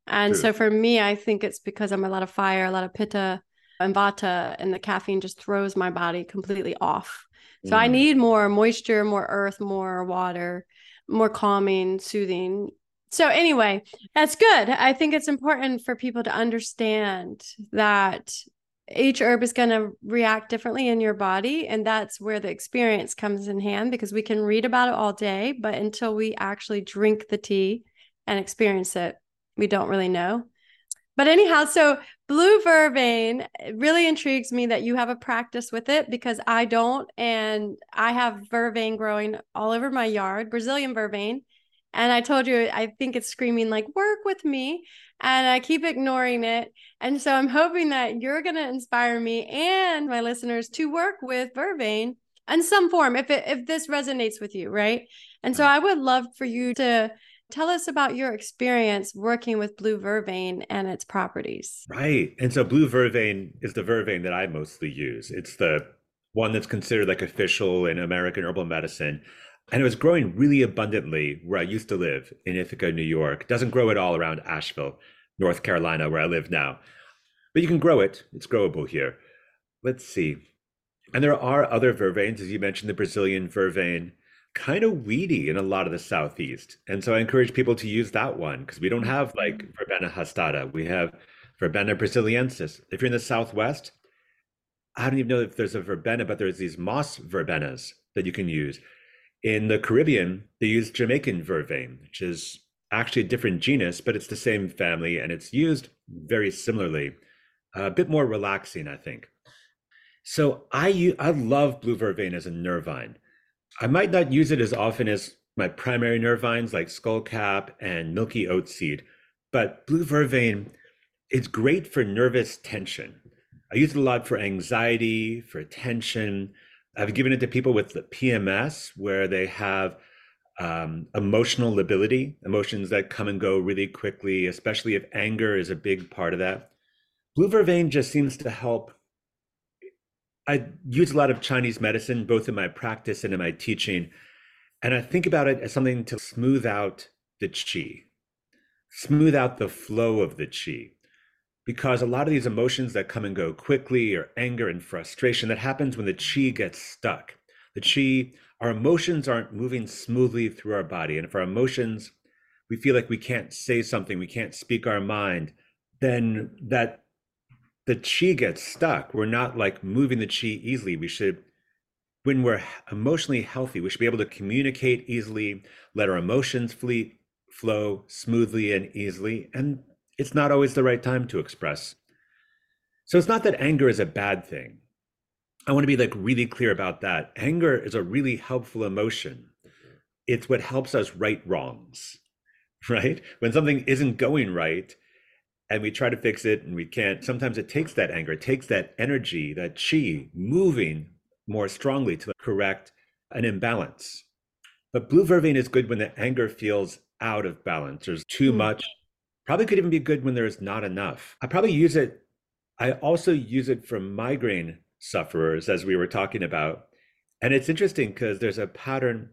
And 0.08 0.34
True. 0.34 0.42
so 0.42 0.52
for 0.52 0.68
me, 0.68 0.98
I 0.98 1.14
think 1.14 1.44
it's 1.44 1.60
because 1.60 1.92
I'm 1.92 2.04
a 2.04 2.08
lot 2.08 2.24
of 2.24 2.30
fire, 2.30 2.64
a 2.64 2.72
lot 2.72 2.82
of 2.82 2.92
pitta 2.92 3.40
and 3.78 3.94
vata, 3.94 4.56
and 4.58 4.74
the 4.74 4.80
caffeine 4.80 5.20
just 5.20 5.38
throws 5.38 5.76
my 5.76 5.90
body 5.90 6.24
completely 6.24 6.74
off. 6.80 7.24
So 7.64 7.76
mm. 7.76 7.78
I 7.78 7.86
need 7.86 8.16
more 8.16 8.48
moisture, 8.48 9.04
more 9.04 9.26
earth, 9.28 9.60
more 9.60 10.02
water 10.04 10.66
more 11.08 11.28
calming, 11.28 11.98
soothing. 11.98 12.70
So, 13.10 13.28
anyway, 13.28 13.82
that's 14.14 14.36
good. 14.36 14.68
I 14.68 14.92
think 14.92 15.14
it's 15.14 15.28
important 15.28 15.82
for 15.84 15.94
people 15.94 16.22
to 16.24 16.34
understand 16.34 17.42
that 17.72 18.32
each 18.94 19.20
herb 19.20 19.42
is 19.42 19.52
going 19.52 19.70
to 19.70 19.96
react 20.04 20.48
differently 20.48 20.88
in 20.88 21.00
your 21.00 21.14
body. 21.14 21.66
And 21.66 21.84
that's 21.84 22.20
where 22.20 22.38
the 22.38 22.50
experience 22.50 23.14
comes 23.14 23.48
in 23.48 23.58
hand 23.58 23.90
because 23.90 24.12
we 24.12 24.22
can 24.22 24.40
read 24.40 24.64
about 24.64 24.88
it 24.88 24.94
all 24.94 25.12
day, 25.12 25.52
but 25.52 25.74
until 25.74 26.14
we 26.14 26.34
actually 26.36 26.82
drink 26.82 27.28
the 27.28 27.38
tea 27.38 27.82
and 28.26 28.38
experience 28.38 28.94
it, 28.96 29.16
we 29.56 29.66
don't 29.66 29.88
really 29.88 30.08
know. 30.08 30.44
But 31.16 31.28
anyhow, 31.28 31.64
so 31.64 31.98
blue 32.28 32.60
vervain 32.60 33.46
really 33.74 34.06
intrigues 34.06 34.52
me 34.52 34.66
that 34.66 34.82
you 34.82 34.96
have 34.96 35.08
a 35.08 35.16
practice 35.16 35.72
with 35.72 35.88
it 35.88 36.10
because 36.10 36.40
I 36.46 36.66
don't. 36.66 37.08
And 37.16 37.76
I 37.92 38.12
have 38.12 38.48
vervain 38.50 38.96
growing 38.96 39.36
all 39.54 39.72
over 39.72 39.90
my 39.90 40.04
yard, 40.04 40.50
Brazilian 40.50 40.94
vervain. 40.94 41.40
And 41.94 42.12
I 42.12 42.20
told 42.20 42.46
you, 42.46 42.68
I 42.70 42.92
think 42.98 43.16
it's 43.16 43.28
screaming 43.28 43.70
like, 43.70 43.86
work 43.94 44.18
with 44.26 44.44
me. 44.44 44.84
And 45.18 45.46
I 45.48 45.60
keep 45.60 45.82
ignoring 45.82 46.44
it. 46.44 46.70
And 47.00 47.22
so 47.22 47.32
I'm 47.32 47.48
hoping 47.48 47.88
that 47.88 48.20
you're 48.20 48.42
going 48.42 48.56
to 48.56 48.68
inspire 48.68 49.18
me 49.18 49.46
and 49.46 50.06
my 50.06 50.20
listeners 50.20 50.68
to 50.70 50.92
work 50.92 51.16
with 51.22 51.54
vervain 51.54 52.16
in 52.50 52.62
some 52.62 52.90
form 52.90 53.16
if 53.16 53.30
it, 53.30 53.44
if 53.46 53.66
this 53.66 53.88
resonates 53.88 54.40
with 54.40 54.54
you, 54.54 54.68
right? 54.68 55.08
And 55.42 55.56
so 55.56 55.64
I 55.64 55.78
would 55.78 55.98
love 55.98 56.26
for 56.36 56.44
you 56.44 56.74
to 56.74 57.10
Tell 57.50 57.68
us 57.68 57.86
about 57.86 58.16
your 58.16 58.32
experience 58.32 59.14
working 59.14 59.58
with 59.58 59.76
blue 59.76 59.98
vervain 59.98 60.64
and 60.68 60.88
its 60.88 61.04
properties. 61.04 61.84
Right. 61.88 62.34
And 62.40 62.52
so 62.52 62.64
blue 62.64 62.88
vervain 62.88 63.52
is 63.62 63.74
the 63.74 63.84
vervain 63.84 64.24
that 64.24 64.32
I 64.32 64.46
mostly 64.46 64.90
use. 64.90 65.30
It's 65.30 65.56
the 65.56 65.86
one 66.32 66.52
that's 66.52 66.66
considered 66.66 67.08
like 67.08 67.22
official 67.22 67.86
in 67.86 67.98
American 67.98 68.44
herbal 68.44 68.64
medicine. 68.64 69.22
And 69.72 69.80
it 69.80 69.84
was 69.84 69.94
growing 69.94 70.36
really 70.36 70.62
abundantly 70.62 71.40
where 71.44 71.60
I 71.60 71.64
used 71.64 71.88
to 71.88 71.96
live 71.96 72.32
in 72.44 72.56
Ithaca, 72.56 72.92
New 72.92 73.02
York. 73.02 73.42
It 73.42 73.48
doesn't 73.48 73.70
grow 73.70 73.90
at 73.90 73.96
all 73.96 74.16
around 74.16 74.40
Asheville, 74.40 74.98
North 75.38 75.62
Carolina, 75.62 76.10
where 76.10 76.20
I 76.20 76.26
live 76.26 76.50
now. 76.50 76.78
But 77.52 77.62
you 77.62 77.68
can 77.68 77.78
grow 77.78 78.00
it. 78.00 78.24
It's 78.32 78.46
growable 78.46 78.88
here. 78.88 79.16
Let's 79.82 80.04
see. 80.04 80.36
And 81.14 81.22
there 81.22 81.40
are 81.40 81.70
other 81.70 81.92
vervains, 81.92 82.40
as 82.40 82.50
you 82.50 82.58
mentioned, 82.58 82.90
the 82.90 82.94
Brazilian 82.94 83.48
vervain. 83.48 84.12
Kind 84.56 84.84
of 84.84 85.06
weedy 85.06 85.48
in 85.50 85.56
a 85.58 85.62
lot 85.62 85.86
of 85.86 85.92
the 85.92 86.00
southeast. 86.00 86.78
And 86.88 87.04
so 87.04 87.14
I 87.14 87.20
encourage 87.20 87.54
people 87.54 87.76
to 87.76 87.88
use 87.88 88.10
that 88.12 88.38
one 88.38 88.62
because 88.62 88.80
we 88.80 88.88
don't 88.90 89.04
have 89.06 89.34
like 89.36 89.58
Mm. 89.62 89.72
Verbena 89.78 90.10
hastata. 90.10 90.72
We 90.72 90.86
have 90.86 91.14
Verbena 91.60 91.94
brasiliensis. 91.96 92.80
If 92.90 93.02
you're 93.02 93.06
in 93.06 93.12
the 93.12 93.20
southwest, 93.20 93.92
I 94.96 95.08
don't 95.10 95.18
even 95.20 95.28
know 95.28 95.40
if 95.42 95.56
there's 95.56 95.74
a 95.76 95.82
verbena, 95.82 96.24
but 96.24 96.38
there's 96.38 96.58
these 96.58 96.78
moss 96.78 97.18
verbenas 97.18 97.94
that 98.14 98.26
you 98.26 98.32
can 98.32 98.48
use. 98.48 98.80
In 99.42 99.68
the 99.68 99.78
Caribbean, 99.78 100.44
they 100.60 100.66
use 100.68 100.90
Jamaican 100.90 101.44
vervain, 101.44 102.00
which 102.02 102.22
is 102.22 102.60
actually 102.90 103.22
a 103.22 103.28
different 103.28 103.60
genus, 103.60 104.00
but 104.00 104.16
it's 104.16 104.28
the 104.28 104.36
same 104.36 104.68
family 104.70 105.18
and 105.18 105.32
it's 105.32 105.52
used 105.52 105.88
very 106.08 106.50
similarly. 106.50 107.14
a 107.74 107.90
bit 107.90 108.08
more 108.08 108.26
relaxing, 108.26 108.88
I 108.88 108.96
think. 108.96 109.28
So 110.24 110.66
i 110.72 111.14
i 111.18 111.30
love 111.30 111.80
blue 111.80 111.96
vervain 111.96 112.34
as 112.34 112.46
a 112.46 112.50
nervine. 112.50 113.18
I 113.80 113.86
might 113.86 114.10
not 114.10 114.32
use 114.32 114.50
it 114.50 114.60
as 114.60 114.72
often 114.72 115.08
as 115.08 115.36
my 115.56 115.68
primary 115.68 116.18
nervines 116.18 116.72
like 116.72 116.88
skullcap 116.88 117.70
and 117.80 118.14
milky 118.14 118.48
oat 118.48 118.68
seed, 118.68 119.04
but 119.52 119.86
blue 119.86 120.04
vervain 120.04 120.70
it's 121.30 121.48
great 121.48 121.92
for 121.92 122.04
nervous 122.04 122.56
tension. 122.56 123.20
I 123.72 123.76
use 123.76 123.90
it 123.90 123.96
a 123.96 124.00
lot 124.00 124.26
for 124.26 124.38
anxiety, 124.38 125.40
for 125.40 125.64
tension. 125.64 126.52
I've 126.96 127.14
given 127.14 127.32
it 127.32 127.40
to 127.40 127.48
people 127.48 127.74
with 127.74 127.92
the 127.92 128.02
PMS 128.02 128.92
where 128.96 129.26
they 129.26 129.46
have 129.46 129.96
um, 130.60 131.06
emotional 131.14 131.74
lability, 131.74 132.38
emotions 132.44 132.90
that 132.90 133.10
come 133.10 133.28
and 133.28 133.40
go 133.40 133.58
really 133.58 133.88
quickly, 133.88 134.46
especially 134.46 134.94
if 134.94 135.04
anger 135.12 135.56
is 135.56 135.68
a 135.68 135.76
big 135.76 136.10
part 136.10 136.32
of 136.32 136.38
that. 136.38 136.70
Blue 137.34 137.48
vervain 137.48 137.90
just 137.90 138.10
seems 138.10 138.36
to 138.38 138.50
help. 138.50 138.92
I 140.48 140.66
use 140.88 141.12
a 141.12 141.16
lot 141.16 141.30
of 141.30 141.40
Chinese 141.40 141.80
medicine, 141.80 142.24
both 142.24 142.48
in 142.48 142.54
my 142.54 142.68
practice 142.68 143.24
and 143.24 143.32
in 143.32 143.38
my 143.40 143.50
teaching. 143.50 144.10
And 144.82 144.94
I 144.94 145.00
think 145.00 145.26
about 145.26 145.48
it 145.48 145.60
as 145.60 145.72
something 145.72 146.04
to 146.04 146.18
smooth 146.18 146.64
out 146.64 147.08
the 147.40 147.48
chi, 147.48 148.04
smooth 148.90 149.34
out 149.34 149.58
the 149.58 149.68
flow 149.68 150.20
of 150.20 150.36
the 150.36 150.46
chi 150.46 150.96
because 151.66 152.00
a 152.00 152.06
lot 152.06 152.28
of 152.28 152.32
these 152.32 152.46
emotions 152.46 152.92
that 152.92 153.08
come 153.08 153.24
and 153.24 153.36
go 153.36 153.52
quickly 153.52 154.14
or 154.14 154.30
anger 154.36 154.68
and 154.68 154.82
frustration 154.82 155.48
that 155.48 155.58
happens 155.58 155.96
when 155.96 156.06
the 156.06 156.14
chi 156.14 156.50
gets 156.50 156.80
stuck 156.80 157.36
the 157.74 157.80
chi 157.80 158.32
our 158.60 158.70
emotions 158.70 159.28
aren't 159.28 159.52
moving 159.52 159.86
smoothly 159.86 160.48
through 160.48 160.74
our 160.74 160.84
body 160.84 161.18
and 161.18 161.26
if 161.26 161.34
our 161.34 161.42
emotions 161.42 162.12
we 162.70 162.76
feel 162.76 162.94
like 162.94 163.10
we 163.10 163.18
can't 163.18 163.52
say 163.52 163.82
something 163.82 164.18
we 164.18 164.26
can't 164.26 164.54
speak 164.54 164.86
our 164.86 165.00
mind 165.00 165.52
then 166.00 166.56
that 166.62 167.04
the 167.86 167.96
chi 167.96 168.32
gets 168.32 168.62
stuck 168.62 169.14
we're 169.14 169.26
not 169.26 169.56
like 169.56 169.82
moving 169.82 170.18
the 170.18 170.26
chi 170.26 170.46
easily 170.46 170.96
we 170.96 171.08
should 171.08 171.42
when 172.24 172.42
we're 172.42 172.62
emotionally 172.90 173.42
healthy 173.42 173.80
we 173.80 173.88
should 173.88 174.00
be 174.00 174.06
able 174.06 174.18
to 174.18 174.26
communicate 174.26 175.08
easily 175.08 175.62
let 175.94 176.08
our 176.08 176.16
emotions 176.16 176.72
flee, 176.72 177.14
flow 177.50 178.04
smoothly 178.08 178.72
and 178.72 178.94
easily 178.94 179.48
and 179.54 179.82
it's 180.18 180.34
not 180.34 180.50
always 180.50 180.74
the 180.74 180.82
right 180.82 181.02
time 181.02 181.26
to 181.28 181.38
express. 181.38 181.94
So 183.04 183.18
it's 183.18 183.28
not 183.28 183.44
that 183.44 183.60
anger 183.60 183.88
is 183.88 184.00
a 184.00 184.06
bad 184.06 184.44
thing. 184.44 184.78
I 185.66 185.72
want 185.72 185.82
to 185.82 185.88
be 185.88 185.96
like 185.96 186.12
really 186.14 186.46
clear 186.46 186.70
about 186.70 187.00
that. 187.02 187.32
Anger 187.36 187.76
is 187.76 187.94
a 187.94 188.02
really 188.02 188.36
helpful 188.36 188.84
emotion. 188.84 189.50
It's 190.26 190.48
what 190.48 190.60
helps 190.60 190.94
us 190.94 191.14
right 191.14 191.42
wrongs, 191.46 192.16
right? 192.88 193.22
When 193.40 193.52
something 193.52 193.80
isn't 193.86 194.16
going 194.16 194.52
right 194.52 194.94
and 195.70 195.82
we 195.82 195.90
try 195.90 196.08
to 196.08 196.16
fix 196.16 196.44
it 196.44 196.62
and 196.62 196.74
we 196.74 196.84
can't, 196.86 197.24
sometimes 197.24 197.58
it 197.58 197.68
takes 197.68 197.94
that 197.94 198.10
anger, 198.10 198.32
it 198.32 198.40
takes 198.40 198.66
that 198.66 198.94
energy, 198.98 199.52
that 199.54 199.76
chi 199.76 200.28
moving 200.34 201.10
more 201.46 201.68
strongly 201.68 202.16
to 202.16 202.32
correct 202.38 202.92
an 203.32 203.44
imbalance. 203.44 204.24
But 204.92 205.08
blue 205.10 205.24
vervain 205.24 205.56
is 205.56 205.68
good 205.68 205.88
when 205.88 205.98
the 205.98 206.18
anger 206.18 206.48
feels 206.48 206.98
out 207.20 207.46
of 207.46 207.64
balance. 207.64 208.06
There's 208.06 208.24
too 208.24 208.52
Mm. 208.52 208.56
much 208.56 208.84
Probably 209.46 209.66
could 209.66 209.78
even 209.78 209.90
be 209.90 210.00
good 210.00 210.24
when 210.24 210.34
there's 210.34 210.60
not 210.60 210.82
enough. 210.82 211.36
I 211.40 211.46
probably 211.46 211.72
use 211.72 211.94
it. 211.94 212.22
I 212.80 212.92
also 212.92 213.32
use 213.32 213.68
it 213.68 213.86
for 213.86 214.00
migraine 214.00 214.78
sufferers, 214.98 215.68
as 215.68 215.84
we 215.84 215.94
were 215.94 216.08
talking 216.08 216.42
about. 216.42 216.88
And 217.40 217.54
it's 217.54 217.68
interesting 217.68 218.08
because 218.08 218.40
there's 218.40 218.58
a 218.58 218.66
pattern. 218.66 219.30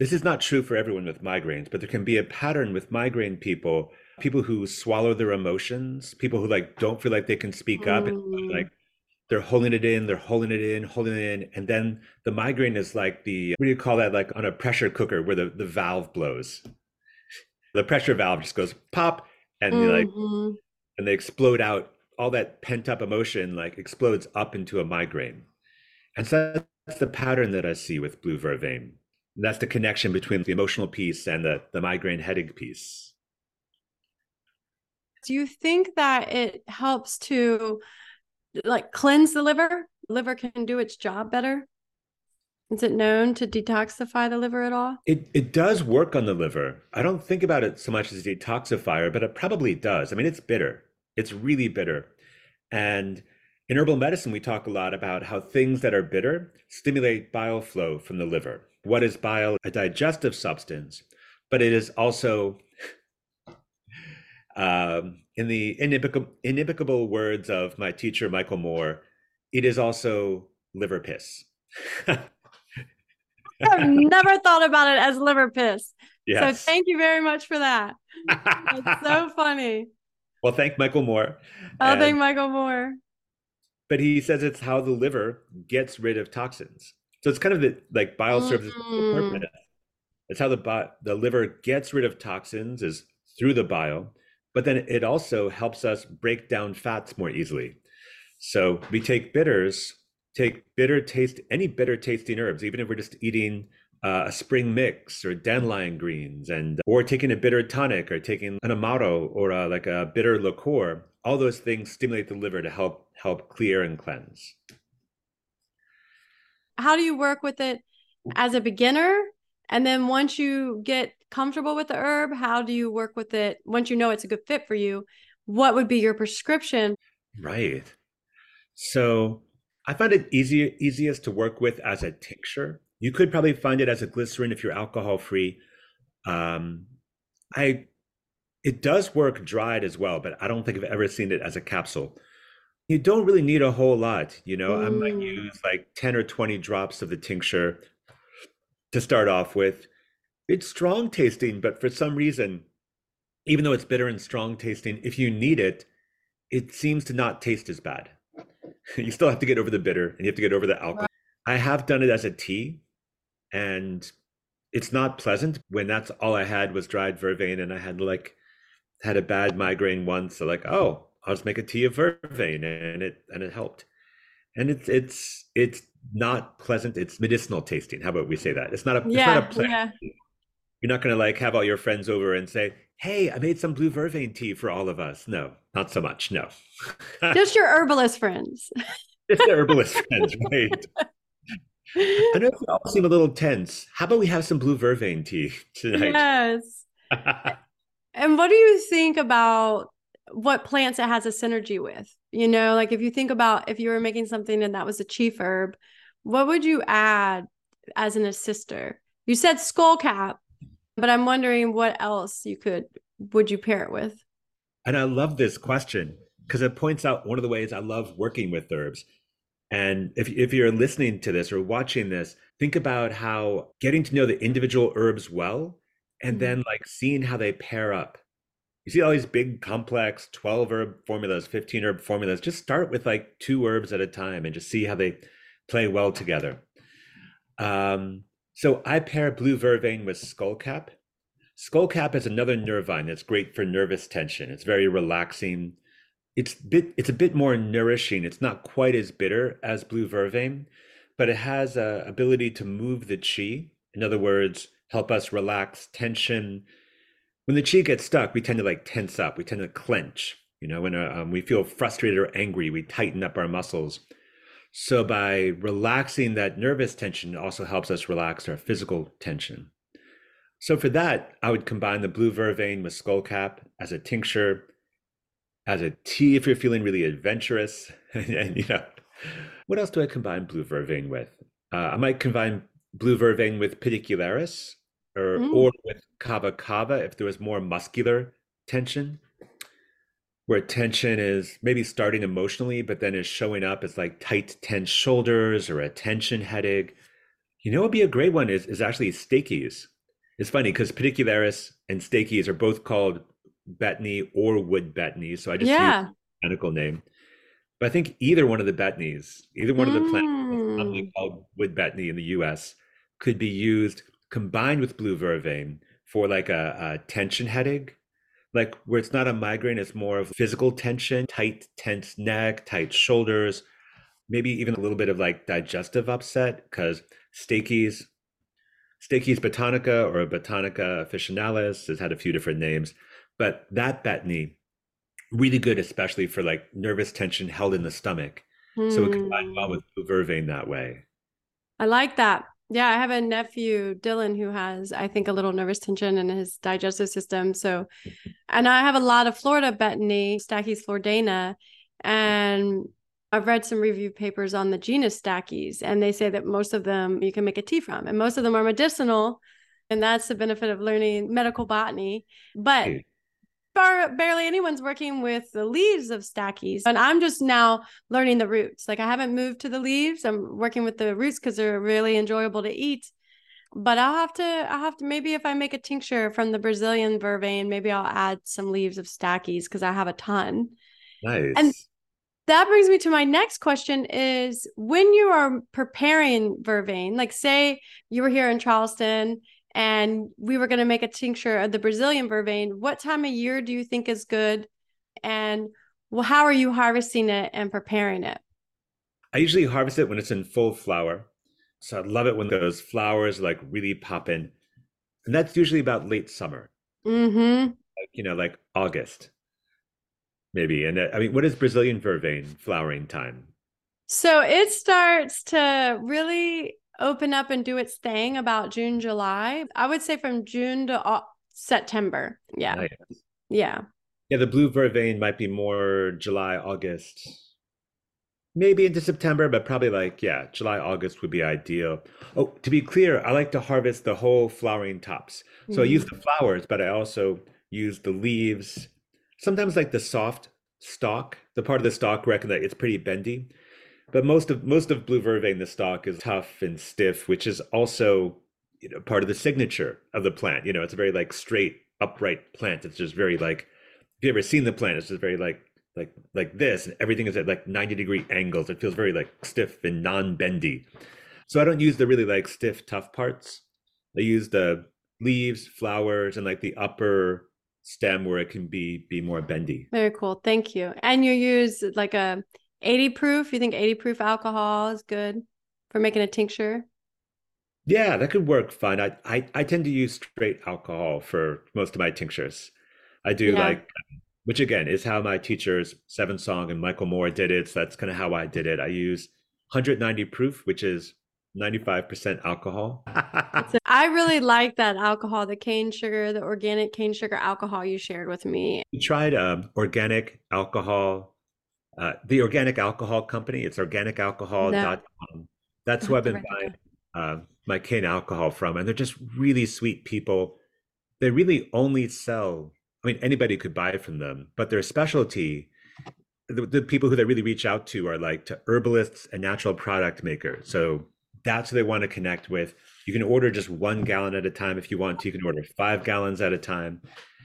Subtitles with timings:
[0.00, 2.90] This is not true for everyone with migraines, but there can be a pattern with
[2.90, 7.52] migraine people, people who swallow their emotions, people who like don't feel like they can
[7.52, 8.50] speak up, and Mm.
[8.52, 8.70] like
[9.28, 12.76] they're holding it in, they're holding it in, holding it in, and then the migraine
[12.76, 14.12] is like the what do you call that?
[14.12, 16.62] Like on a pressure cooker where the, the valve blows.
[17.74, 19.26] The pressure valve just goes pop,
[19.60, 20.08] and they like
[20.98, 21.92] and they explode out.
[22.18, 25.44] All that pent up emotion like explodes up into a migraine,
[26.16, 28.92] and so that's the pattern that I see with blue vervain.
[29.36, 33.07] That's the connection between the emotional piece and the the migraine headache piece.
[35.28, 37.82] Do you think that it helps to
[38.64, 39.86] like cleanse the liver?
[40.08, 41.68] Liver can do its job better.
[42.70, 44.96] Is it known to detoxify the liver at all?
[45.04, 46.82] It it does work on the liver.
[46.94, 50.14] I don't think about it so much as a detoxifier, but it probably does.
[50.14, 50.82] I mean, it's bitter.
[51.14, 52.06] It's really bitter.
[52.72, 53.22] And
[53.68, 57.60] in herbal medicine, we talk a lot about how things that are bitter stimulate bile
[57.60, 58.62] flow from the liver.
[58.84, 59.58] What is bile?
[59.62, 61.02] A digestive substance,
[61.50, 62.56] but it is also,
[64.58, 69.00] um, in the inimicable, inimicable words of my teacher, Michael Moore,
[69.52, 71.44] it is also liver piss.
[72.06, 75.92] I've never thought about it as liver piss.
[76.26, 76.60] yes.
[76.60, 77.94] So thank you very much for that.
[78.28, 79.88] It's so funny.
[80.42, 81.38] well, thank Michael Moore.
[81.80, 82.94] Oh, And- thank Michael Moore.
[83.88, 86.94] but he says it's how the liver gets rid of toxins.
[87.24, 89.30] So it's kind of the, like bile serves as a Mm.
[89.32, 89.48] purpose.
[90.28, 93.06] It's how the the liver gets rid of toxins is
[93.38, 94.12] through the bile,
[94.54, 97.76] but then it also helps us break down fats more easily.
[98.38, 99.94] So we take bitters,
[100.36, 103.68] take bitter taste, any bitter tasting herbs, even if we're just eating
[104.04, 108.58] uh, a spring mix or dandelion greens, and or taking a bitter tonic or taking
[108.62, 111.04] an amaro or a, like a bitter liqueur.
[111.24, 114.54] All those things stimulate the liver to help help clear and cleanse.
[116.78, 117.80] How do you work with it
[118.36, 119.20] as a beginner?
[119.68, 123.58] And then once you get comfortable with the herb, how do you work with it
[123.64, 125.04] once you know it's a good fit for you?
[125.46, 126.96] What would be your prescription?
[127.40, 127.84] Right.
[128.74, 129.42] So
[129.86, 132.80] I find it easier easiest to work with as a tincture.
[133.00, 135.58] You could probably find it as a glycerin if you're alcohol free.
[136.26, 136.86] Um,
[137.54, 137.86] I
[138.64, 141.56] it does work dried as well, but I don't think I've ever seen it as
[141.56, 142.18] a capsule.
[142.88, 144.82] You don't really need a whole lot, you know.
[144.82, 145.22] I might Mm.
[145.22, 147.80] use like 10 or 20 drops of the tincture
[148.92, 149.86] to start off with.
[150.48, 152.64] It's strong tasting, but for some reason,
[153.46, 155.84] even though it's bitter and strong tasting, if you need it,
[156.50, 158.10] it seems to not taste as bad.
[158.96, 160.82] you still have to get over the bitter and you have to get over the
[160.82, 161.06] alcohol.
[161.46, 162.80] I have done it as a tea,
[163.52, 164.10] and
[164.72, 168.34] it's not pleasant when that's all I had was dried vervain and I had like
[169.02, 170.36] had a bad migraine once.
[170.36, 173.86] So like, oh, I'll just make a tea of vervain and it and it helped.
[174.56, 176.96] And it's it's it's not pleasant.
[176.96, 178.00] It's medicinal tasting.
[178.02, 178.72] How about we say that?
[178.72, 179.94] It's not a yeah, it's not a plant.
[180.02, 180.10] Yeah.
[180.80, 183.74] You're not gonna like have all your friends over and say, Hey, I made some
[183.74, 185.28] blue vervain tea for all of us.
[185.28, 186.30] No, not so much.
[186.30, 186.48] No.
[187.32, 188.70] Just your herbalist friends.
[189.30, 190.86] Just the herbalist friends, right?
[191.96, 193.86] I know we all seem a little tense.
[193.94, 196.12] How about we have some blue vervain tea tonight?
[196.12, 196.84] Yes.
[198.14, 199.88] and what do you think about
[200.32, 202.14] what plants it has a synergy with?
[202.30, 205.00] You know, like if you think about if you were making something and that was
[205.00, 205.76] a chief herb,
[206.24, 207.46] what would you add
[207.96, 209.00] as an assister?
[209.26, 210.36] You said skullcap,
[211.00, 212.84] but I'm wondering what else you could
[213.32, 214.24] would you pair it with?
[214.86, 218.14] And I love this question because it points out one of the ways I love
[218.16, 219.04] working with herbs
[219.70, 224.14] and if, if you're listening to this or watching this, think about how getting to
[224.14, 225.78] know the individual herbs well
[226.22, 226.40] and mm-hmm.
[226.40, 228.18] then like seeing how they pair up.
[228.84, 232.40] You see all these big complex 12 herb formulas, 15 herb formulas.
[232.40, 235.18] Just start with like two herbs at a time and just see how they
[235.68, 236.62] play well together.
[237.58, 238.24] Um,
[238.58, 240.88] so I pair blue vervain with skullcap.
[241.56, 244.50] Skullcap is another nervine that's great for nervous tension.
[244.50, 245.74] It's very relaxing
[246.34, 248.24] it's bit it's a bit more nourishing.
[248.24, 250.66] It's not quite as bitter as blue vervain,
[251.16, 253.70] but it has a ability to move the chi.
[253.94, 256.64] In other words, help us relax tension.
[257.44, 259.38] When the chi gets stuck, we tend to like tense up.
[259.38, 260.36] We tend to clench.
[260.60, 264.00] You know, when uh, um, we feel frustrated or angry, we tighten up our muscles.
[264.80, 269.72] So by relaxing that nervous tension, it also helps us relax our physical tension.
[270.60, 274.66] So for that, I would combine the blue vervain with skullcap as a tincture
[275.66, 277.90] as a tea if you're feeling really adventurous.
[278.14, 278.84] and, you know,
[279.66, 281.28] what else do I combine blue vervain with?
[281.72, 282.62] Uh, I might combine
[282.94, 284.76] blue vervain with pedicularis
[285.16, 285.54] or, mm.
[285.54, 288.32] or with kava kava if there was more muscular
[288.68, 289.18] tension,
[290.48, 294.88] where tension is maybe starting emotionally, but then is showing up as like tight, tense
[294.88, 296.96] shoulders or a tension headache.
[297.62, 299.88] You know, what would be a great one is, is actually Stachys.
[300.38, 303.20] It's funny because pedicularis and Stachys are both called
[303.78, 305.38] betony or wood betony.
[305.38, 306.00] So I just yeah.
[306.00, 307.02] use the medical name.
[307.78, 309.96] But I think either one of the betonies, either one mm.
[309.96, 310.28] of the plants
[310.78, 312.74] commonly called wood betony in the US,
[313.20, 317.97] could be used combined with blue vervain for like a, a tension headache.
[318.54, 322.92] Like where it's not a migraine, it's more of physical tension, tight, tense neck, tight
[322.92, 323.62] shoulders,
[324.28, 327.02] maybe even a little bit of like digestive upset because
[327.34, 328.04] Stachys
[329.00, 332.94] Stachys betonica or Betonica officinalis has had a few different names
[333.38, 334.56] but that betony,
[335.32, 338.42] really good, especially for like nervous tension held in the stomach.
[338.76, 338.92] Mm.
[338.92, 340.12] So it combined well with hmm.
[340.12, 341.04] vervain that way.
[341.78, 342.44] I like that.
[342.70, 346.28] Yeah, I have a nephew, Dylan, who has, I think, a little nervous tension in
[346.28, 347.54] his digestive system.
[347.54, 347.86] So,
[348.48, 351.54] and I have a lot of Florida betony, Stachys floridana,
[352.00, 352.84] and
[353.32, 356.84] I've read some review papers on the genus Stachys, and they say that most of
[356.84, 359.40] them you can make a tea from, and most of them are medicinal.
[359.90, 362.26] And that's the benefit of learning medical botany.
[362.54, 362.90] But
[363.78, 366.82] bar- barely anyone's working with the leaves of Stachys.
[366.84, 368.88] And I'm just now learning the roots.
[368.88, 370.24] Like I haven't moved to the leaves.
[370.24, 373.10] I'm working with the roots because they're really enjoyable to eat.
[373.74, 376.58] But I'll have to, I'll have to, maybe if I make a tincture from the
[376.58, 380.70] Brazilian vervain, maybe I'll add some leaves of Stachys because I have a ton.
[381.22, 381.52] Nice.
[381.56, 381.72] And
[382.48, 387.80] that brings me to my next question is when you are preparing vervain, like say
[388.08, 389.42] you were here in Charleston
[389.74, 392.78] and we were going to make a tincture of the Brazilian vervain.
[392.78, 394.66] What time of year do you think is good?
[395.22, 395.68] And
[396.10, 398.38] well, how are you harvesting it and preparing it?
[399.32, 401.26] I usually harvest it when it's in full flower.
[401.80, 404.50] So I love it when those flowers like really pop in.
[405.26, 406.70] And that's usually about late summer.
[407.06, 407.66] Mm-hmm.
[407.66, 409.30] Like, you know, like August,
[410.54, 410.86] maybe.
[410.86, 413.48] And uh, I mean, what is Brazilian vervain flowering time?
[414.06, 419.64] So it starts to really open up and do its thing about June, July.
[419.74, 422.40] I would say from June to uh, September.
[422.56, 422.74] Yeah.
[422.74, 422.88] Nice.
[423.48, 423.82] Yeah.
[424.28, 427.48] Yeah, the blue vervain might be more July, August,
[428.54, 432.00] maybe into September, but probably like, yeah, July, August would be ideal.
[432.36, 435.44] Oh, to be clear, I like to harvest the whole flowering tops.
[435.68, 435.80] So mm-hmm.
[435.80, 436.10] I use mm.
[436.10, 438.88] the flowers, but I also use the leaves,
[439.38, 442.98] sometimes like the soft stalk, the part of the stalk, I reckon that it's pretty
[442.98, 443.48] bendy.
[444.10, 447.60] But most of most of blue vervain, the stalk is tough and stiff, which is
[447.72, 448.36] also
[448.80, 450.66] you know part of the signature of the plant.
[450.66, 452.84] You know, it's a very like straight, upright plant.
[452.84, 453.66] It's just very like
[454.18, 455.60] if you ever seen the plant, it's just very like
[455.96, 458.70] like like this, and everything is at like 90 degree angles.
[458.70, 460.86] It feels very like stiff and non-bendy.
[461.46, 463.62] So I don't use the really like stiff, tough parts.
[464.16, 464.86] I use the
[465.20, 467.50] leaves, flowers, and like the upper
[467.82, 469.88] stem where it can be be more bendy.
[469.92, 470.40] Very cool.
[470.44, 470.94] Thank you.
[471.02, 472.42] And you use like a
[472.82, 473.52] 80 proof.
[473.52, 475.42] You think 80 proof alcohol is good
[475.90, 476.84] for making a tincture?
[477.86, 479.00] Yeah, that could work fine.
[479.00, 482.70] I, I I tend to use straight alcohol for most of my tinctures.
[483.24, 483.68] I do Yeah.
[483.68, 483.88] like,
[484.44, 487.68] which again is how my teachers Seven Song and Michael Moore did it.
[487.68, 488.80] So that's kind of how I did it.
[488.80, 489.28] I use
[489.72, 491.14] 190 proof, which is
[491.54, 493.04] 95% alcohol.
[493.70, 497.98] So I really like that alcohol, the cane sugar, the organic cane sugar alcohol you
[497.98, 498.82] shared with me.
[498.92, 501.36] We tried um, organic alcohol,
[501.98, 503.62] uh, the organic alcohol company.
[503.62, 505.48] It's No, organicalcohol.com.
[505.86, 506.74] That's I'll who I've been buying
[507.14, 510.56] uh, my cane alcohol from, and they're just really sweet people.
[511.20, 512.72] They really only sell.
[513.04, 515.70] I mean, anybody could buy from them, but their specialty,
[516.48, 519.74] the, the people who they really reach out to are like to herbalists and natural
[519.74, 520.68] product makers.
[520.70, 521.06] So
[521.44, 522.74] that's who they want to connect with.
[523.06, 525.28] You can order just one gallon at a time if you want to.
[525.28, 527.02] You can order five gallons at a time.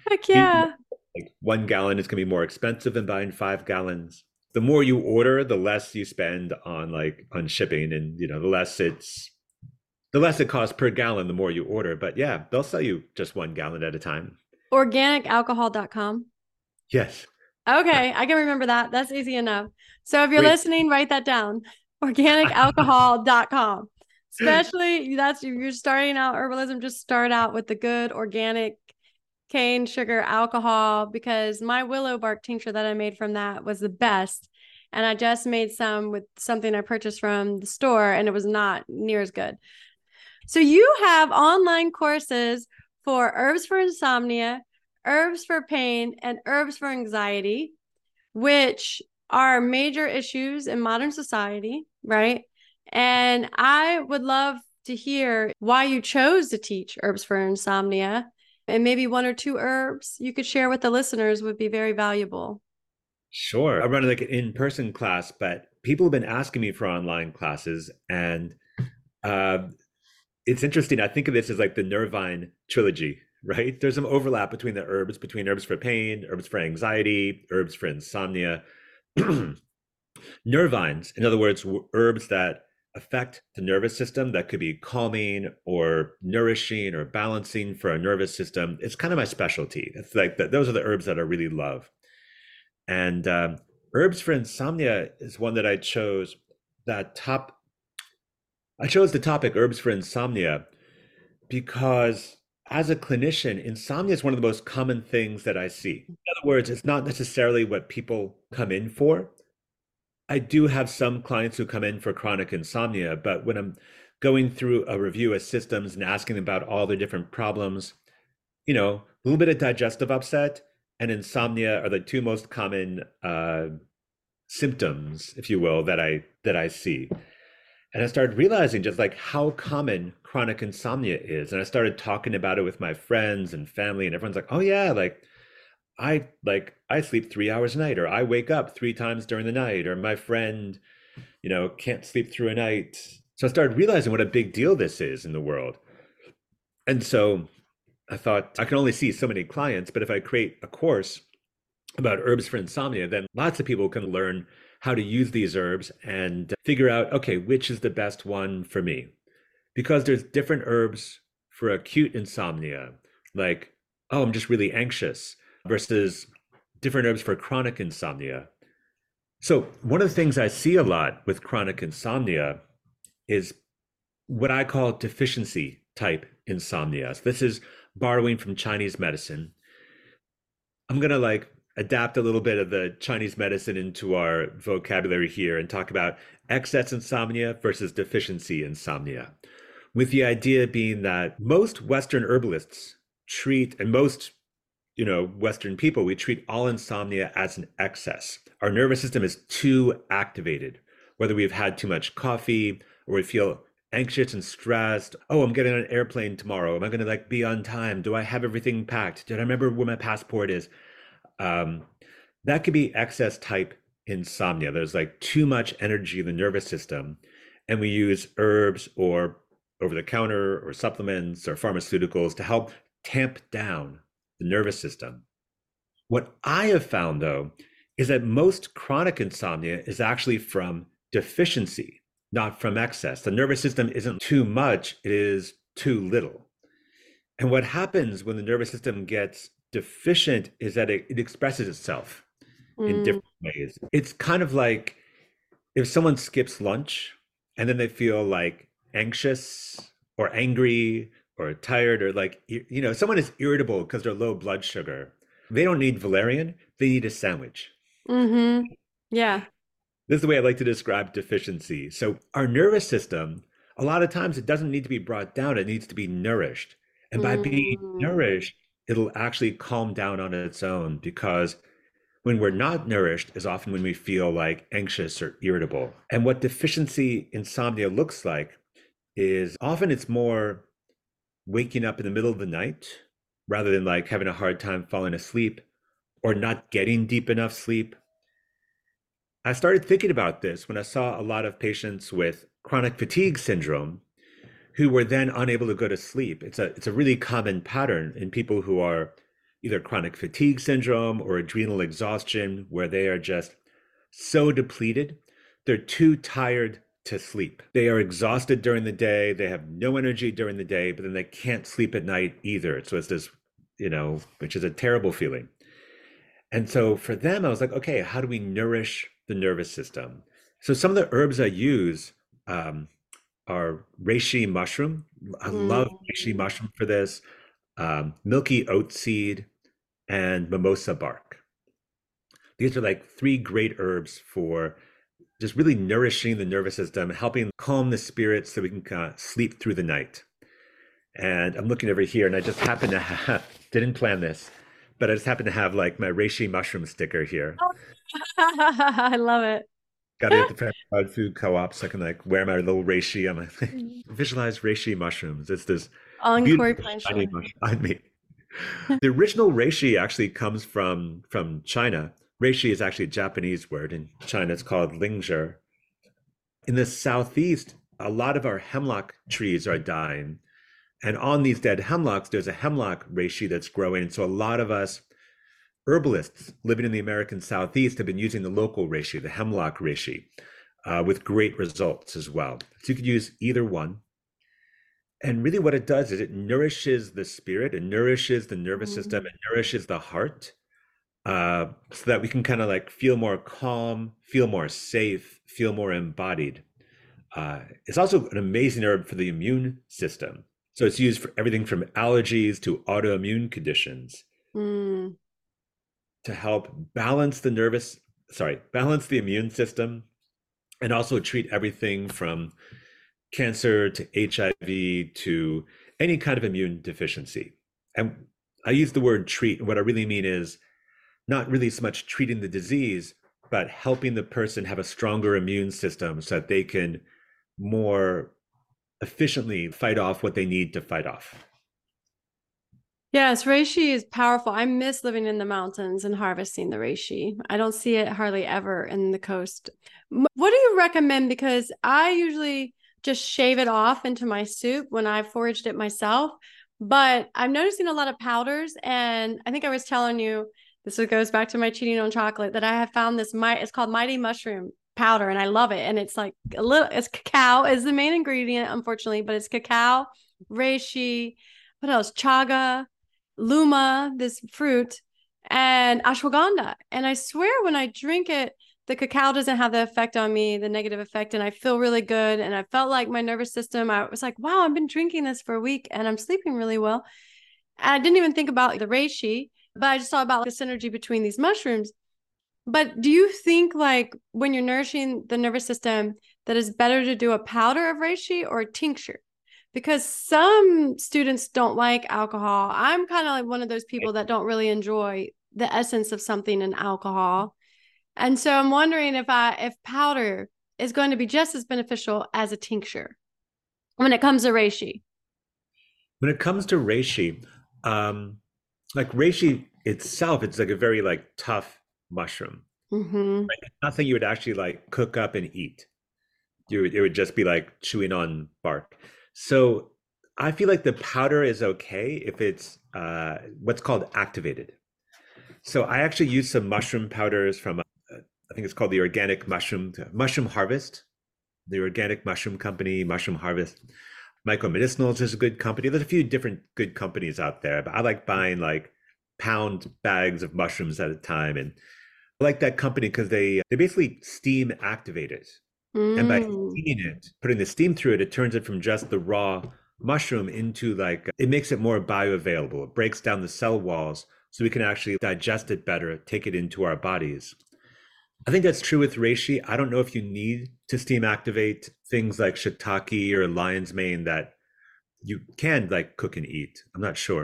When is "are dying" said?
369.67-370.39